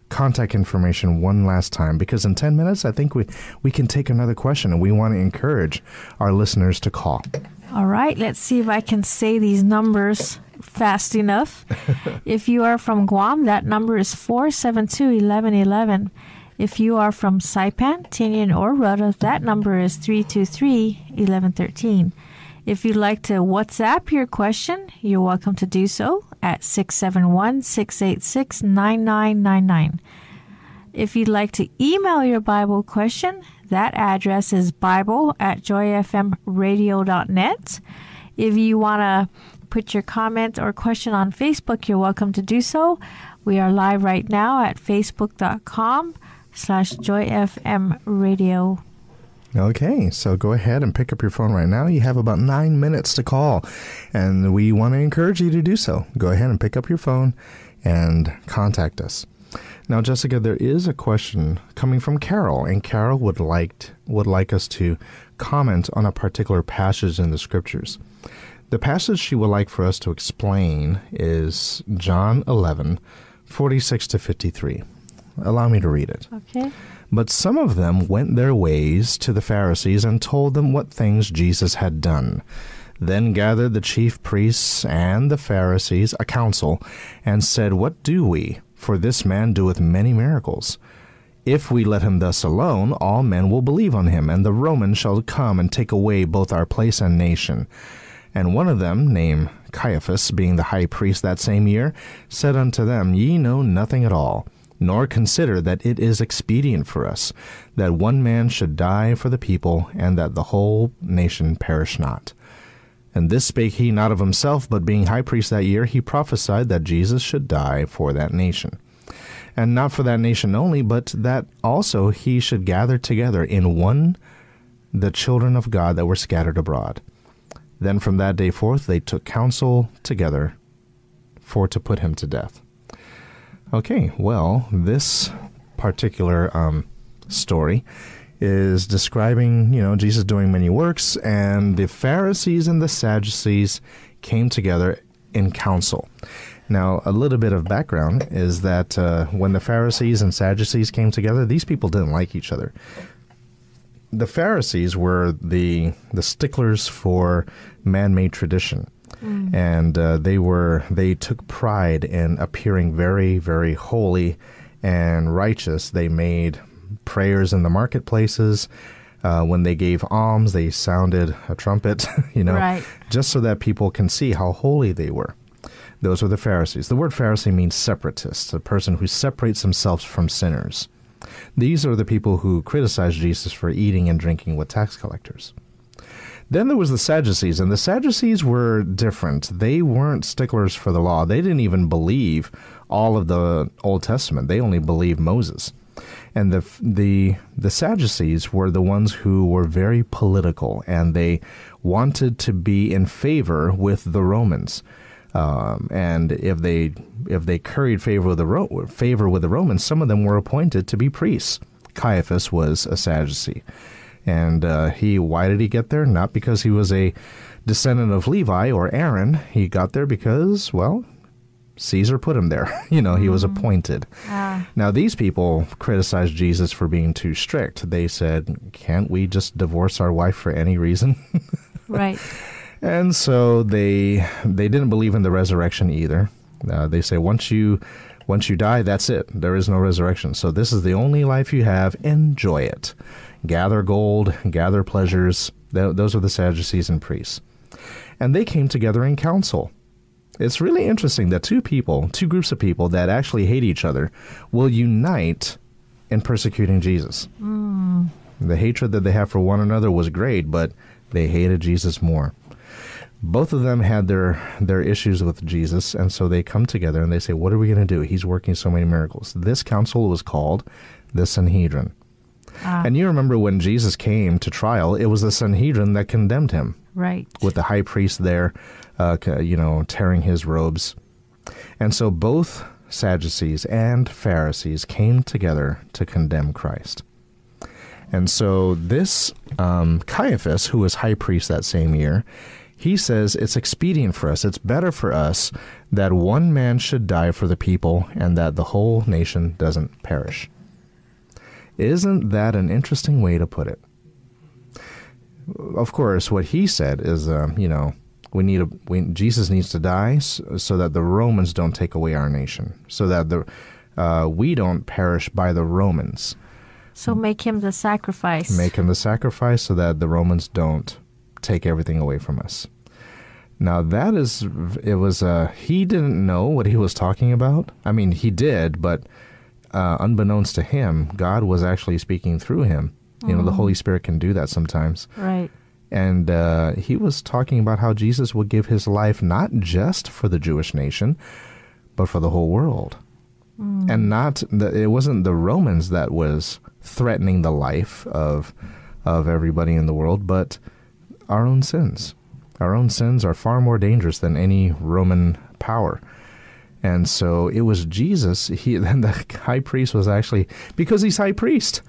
[0.10, 3.26] contact information one last time because in 10 minutes I think we
[3.62, 5.84] we can take another question and we want to encourage
[6.22, 7.22] our listeners to call.
[7.78, 11.64] All right, let's see if I can say these numbers fast enough.
[12.26, 16.10] if you are from Guam, that number is 472 1111.
[16.58, 22.14] If you are from Saipan, Tinian, or Rota, that number is 323 1113.
[22.66, 28.64] If you'd like to WhatsApp your question, you're welcome to do so at 671 686
[28.64, 30.02] 9999.
[30.94, 37.80] If you'd like to email your Bible question, that address is Bible at joyfmradio.net.
[38.38, 39.30] If you want to
[39.70, 43.00] put your comment or question on Facebook, you're welcome to do so.
[43.44, 46.16] We are live right now at facebook.com
[46.54, 48.84] slash joyfmradio.
[49.56, 51.88] Okay, so go ahead and pick up your phone right now.
[51.88, 53.64] You have about nine minutes to call,
[54.14, 56.06] and we want to encourage you to do so.
[56.18, 57.34] Go ahead and pick up your phone
[57.84, 59.26] and contact us.
[59.90, 64.52] Now, Jessica, there is a question coming from Carol, and Carol would like would like
[64.52, 64.98] us to
[65.38, 67.98] comment on a particular passage in the scriptures.
[68.70, 73.00] The passage she would like for us to explain is John 11,
[73.46, 74.84] 46 to 53.
[75.42, 76.28] Allow me to read it.
[76.34, 76.70] Okay.
[77.10, 81.32] But some of them went their ways to the Pharisees and told them what things
[81.32, 82.44] Jesus had done.
[83.00, 86.82] Then gathered the chief priests and the Pharisees a council,
[87.24, 88.60] and said, What do we?
[88.78, 90.78] For this man doeth many miracles.
[91.46, 94.98] If we let him thus alone, all men will believe on him, and the Romans
[94.98, 97.68] shall come and take away both our place and nation.
[98.34, 101.94] And one of them, named Caiaphas, being the high priest that same year,
[102.30, 104.48] said unto them, Ye know nothing at all,
[104.80, 107.34] nor consider that it is expedient for us
[107.76, 112.34] that one man should die for the people, and that the whole nation perish not.
[113.18, 116.70] And this spake he not of himself, but being high priest that year, he prophesied
[116.70, 118.80] that Jesus should die for that nation.
[119.56, 124.18] And not for that nation only, but that also he should gather together in one
[124.94, 127.02] the children of God that were scattered abroad.
[127.80, 130.56] Then from that day forth they took counsel together
[131.42, 132.62] for to put him to death.
[133.74, 135.32] Okay, well, this
[135.76, 136.88] particular um,
[137.30, 137.84] story
[138.40, 143.82] is describing, you know, Jesus doing many works, and the Pharisees and the Sadducees
[144.22, 145.00] came together
[145.34, 146.08] in council.
[146.70, 151.12] Now, a little bit of background is that uh, when the Pharisees and Sadducees came
[151.12, 152.74] together, these people didn't like each other.
[154.12, 157.46] The Pharisees were the the sticklers for
[157.84, 158.90] man-made tradition,
[159.54, 164.38] and uh, they were they took pride in appearing very, very holy
[164.82, 165.90] and righteous.
[165.90, 166.60] They made
[167.06, 168.68] prayers in the marketplaces.
[169.24, 172.84] Uh, when they gave alms, they sounded a trumpet, you know, Right.
[173.10, 175.36] just so that people can see how holy they were.
[176.02, 176.88] Those were the Pharisees.
[176.88, 180.88] The word Pharisee means separatist, a person who separates themselves from sinners.
[181.58, 185.54] These are the people who criticized Jesus for eating and drinking with tax collectors.
[186.50, 189.50] Then there was the Sadducees, and the Sadducees were different.
[189.60, 191.26] They weren't sticklers for the law.
[191.26, 192.52] They didn't even believe
[192.90, 194.48] all of the Old Testament.
[194.48, 195.74] They only believed Moses.
[196.38, 201.42] And the the the Sadducees were the ones who were very political, and they
[201.82, 204.84] wanted to be in favor with the Romans.
[205.34, 206.94] Um, and if they
[207.28, 210.38] if they curried favor with the Ro- favor with the Romans, some of them were
[210.38, 211.60] appointed to be priests.
[211.96, 213.64] Caiaphas was a Sadducee,
[214.24, 216.06] and uh, he why did he get there?
[216.06, 217.16] Not because he was a
[217.66, 219.40] descendant of Levi or Aaron.
[219.52, 221.04] He got there because, well,
[221.78, 222.86] Caesar put him there.
[222.90, 224.06] you know, he was appointed.
[224.28, 224.68] Ah.
[224.76, 227.90] Now, these people criticized Jesus for being too strict.
[227.90, 231.16] They said, can't we just divorce our wife for any reason?
[231.90, 232.20] Right.
[232.82, 236.30] and so they they didn't believe in the resurrection either.
[236.70, 237.80] Uh, they say once you
[238.28, 239.26] once you die, that's it.
[239.34, 240.34] There is no resurrection.
[240.34, 241.96] So this is the only life you have.
[242.04, 242.94] Enjoy it.
[243.46, 245.50] Gather gold, gather pleasures.
[245.74, 247.40] Th- those are the Sadducees and priests.
[248.20, 249.72] And they came together in council.
[250.40, 254.12] It's really interesting that two people, two groups of people that actually hate each other,
[254.52, 255.58] will unite
[256.10, 257.28] in persecuting Jesus.
[257.40, 258.06] Hmm.
[258.40, 260.72] The hatred that they have for one another was great, but
[261.10, 262.34] they hated Jesus more.
[263.24, 267.12] Both of them had their their issues with Jesus, and so they come together and
[267.12, 268.02] they say, "What are we going to do?
[268.02, 270.64] He's working so many miracles." This council was called
[271.16, 271.94] the Sanhedrin.
[272.64, 272.84] Ah.
[272.86, 276.76] And you remember when Jesus came to trial, it was the Sanhedrin that condemned him
[276.94, 277.28] Right.
[277.42, 278.54] with the high priest there,
[279.00, 280.96] uh, you know, tearing his robes.
[281.80, 287.04] And so both Sadducees and Pharisees came together to condemn Christ.
[288.12, 292.24] And so this um, Caiaphas, who was high priest that same year,
[292.78, 295.52] he says it's expedient for us, it's better for us
[295.92, 300.50] that one man should die for the people and that the whole nation doesn't perish.
[301.78, 303.80] Isn't that an interesting way to put it?
[305.76, 307.94] Of course, what he said is, uh, you know,
[308.38, 311.94] we need a we, Jesus needs to die s- so that the Romans don't take
[312.00, 313.40] away our nation, so that the
[314.04, 316.36] uh, we don't perish by the Romans.
[316.94, 318.50] So make him the sacrifice.
[318.64, 320.90] Make him the sacrifice so that the Romans don't
[321.42, 322.68] take everything away from us.
[323.60, 324.44] Now that is,
[324.84, 327.72] it was, uh, he didn't know what he was talking about.
[327.86, 329.00] I mean, he did, but
[329.72, 332.94] uh, unbeknownst to him, God was actually speaking through him.
[333.26, 335.08] You know, the Holy Spirit can do that sometimes.
[335.18, 335.50] Right.
[335.92, 340.28] And uh, he was talking about how Jesus would give his life not just for
[340.28, 341.18] the Jewish nation,
[341.96, 342.98] but for the whole world.
[343.90, 348.54] And not the, it wasn't the Romans that was threatening the life of
[349.04, 350.58] of everybody in the world, but
[351.30, 352.14] our own sins.
[352.60, 356.02] Our own sins are far more dangerous than any Roman power.
[356.84, 358.48] And so it was Jesus.
[358.48, 361.82] He then the high priest was actually because he's high priest.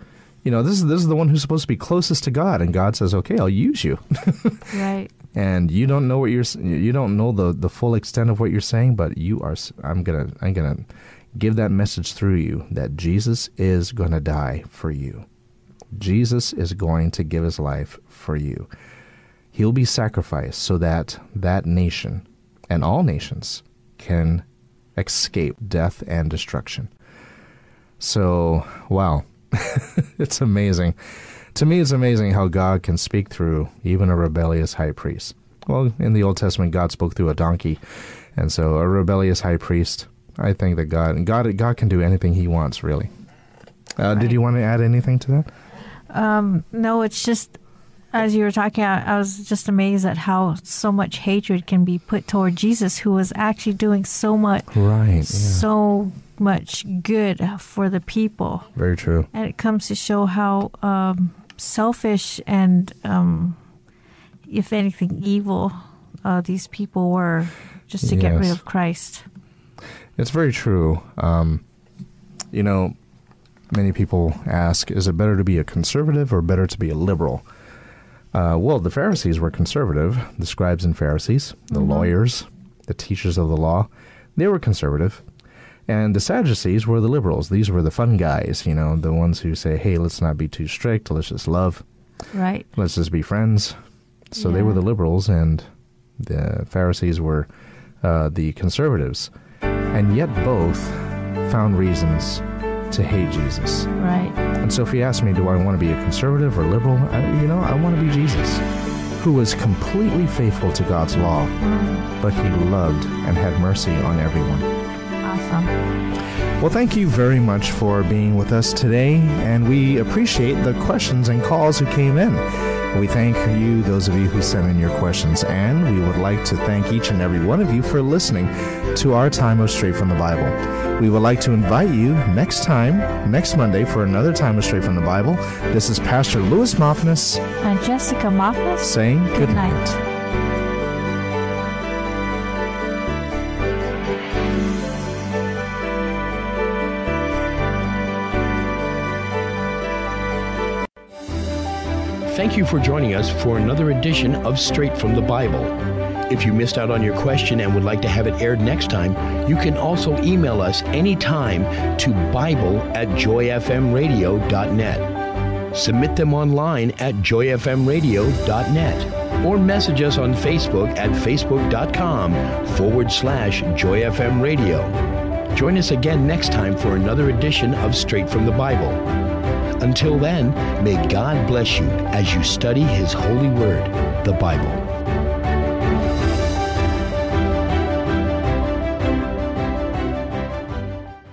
[0.45, 2.63] You know, this is this is the one who's supposed to be closest to God,
[2.63, 3.99] and God says, "Okay, I'll use you."
[4.75, 5.09] Right.
[5.35, 8.51] and you don't know what you're you don't know the the full extent of what
[8.51, 9.57] you're saying, but you are.
[9.83, 10.79] I'm gonna I'm gonna
[11.37, 15.27] give that message through you that Jesus is gonna die for you.
[15.99, 18.69] Jesus is going to give his life for you.
[19.51, 22.27] He'll be sacrificed so that that nation
[22.71, 23.63] and all nations
[23.97, 24.45] can
[24.97, 26.89] escape death and destruction.
[27.99, 29.25] So, wow.
[30.19, 30.95] it's amazing.
[31.55, 35.35] To me, it's amazing how God can speak through even a rebellious high priest.
[35.67, 37.79] Well, in the Old Testament, God spoke through a donkey,
[38.37, 40.07] and so a rebellious high priest.
[40.39, 42.83] I think that God, God, God can do anything He wants.
[42.85, 43.11] Really.
[43.97, 45.53] Uh, Did you want to add anything to that?
[46.11, 47.59] Um, no, it's just
[48.13, 51.85] as you were talking, I, I was just amazed at how so much hatred can
[51.85, 55.17] be put toward Jesus, who was actually doing so much, Right.
[55.17, 55.23] Yeah.
[55.23, 58.65] so much good for the people.
[58.77, 59.27] Very true.
[59.33, 63.57] And it comes to show how um, selfish and, um,
[64.51, 65.73] if anything, evil
[66.25, 67.47] uh, these people were
[67.87, 69.25] just to get rid of Christ.
[70.17, 71.03] It's very true.
[71.17, 71.65] Um,
[72.51, 72.95] you know,
[73.77, 76.95] many people ask, is it better to be a conservative or better to be a
[76.95, 77.45] liberal?
[78.35, 82.45] Uh, well, the Pharisees were conservative, the scribes and Pharisees, the lawyers,
[82.87, 83.89] the teachers of the law,
[84.37, 85.23] they were conservative.
[85.89, 87.49] And the Sadducees were the liberals.
[87.49, 90.47] These were the fun guys, you know, the ones who say, hey, let's not be
[90.47, 91.83] too strict, let's just love,
[92.35, 92.67] Right.
[92.77, 93.75] let's just be friends.
[94.31, 95.65] So they were the liberals, and
[96.21, 97.49] the Pharisees were
[98.03, 99.31] uh, the conservatives.
[99.63, 100.79] And yet both
[101.51, 102.41] found reasons
[102.95, 103.87] to hate Jesus.
[103.87, 104.31] Right.
[104.37, 106.99] And so if you ask me, do I want to be a conservative or liberal?
[106.99, 108.59] I, you know, I want to be Jesus,
[109.23, 111.47] who was completely faithful to God's law,
[112.21, 114.61] but he loved and had mercy on everyone.
[115.51, 115.67] Awesome.
[116.61, 121.29] Well, thank you very much for being with us today, and we appreciate the questions
[121.29, 122.35] and calls who came in.
[122.99, 126.45] We thank you, those of you who sent in your questions, and we would like
[126.47, 128.47] to thank each and every one of you for listening
[128.97, 130.99] to our time of Straight from the Bible.
[131.01, 134.83] We would like to invite you next time, next Monday, for another time of Straight
[134.83, 135.35] from the Bible.
[135.73, 140.18] This is Pastor Louis Moffness And Jessica Moffat, saying good night.
[152.39, 155.65] Thank you for joining us for another edition of Straight from the Bible.
[156.33, 158.91] If you missed out on your question and would like to have it aired next
[158.91, 161.65] time, you can also email us anytime
[161.99, 165.77] to Bible at joyfmradio.net.
[165.77, 175.57] Submit them online at joyfmradio.net or message us on Facebook at facebook.com forward slash joyfmradio.
[175.57, 179.18] Join us again next time for another edition of Straight from the Bible.
[179.81, 180.53] Until then,
[180.83, 183.85] may God bless you as you study His holy word,
[184.25, 184.88] the Bible.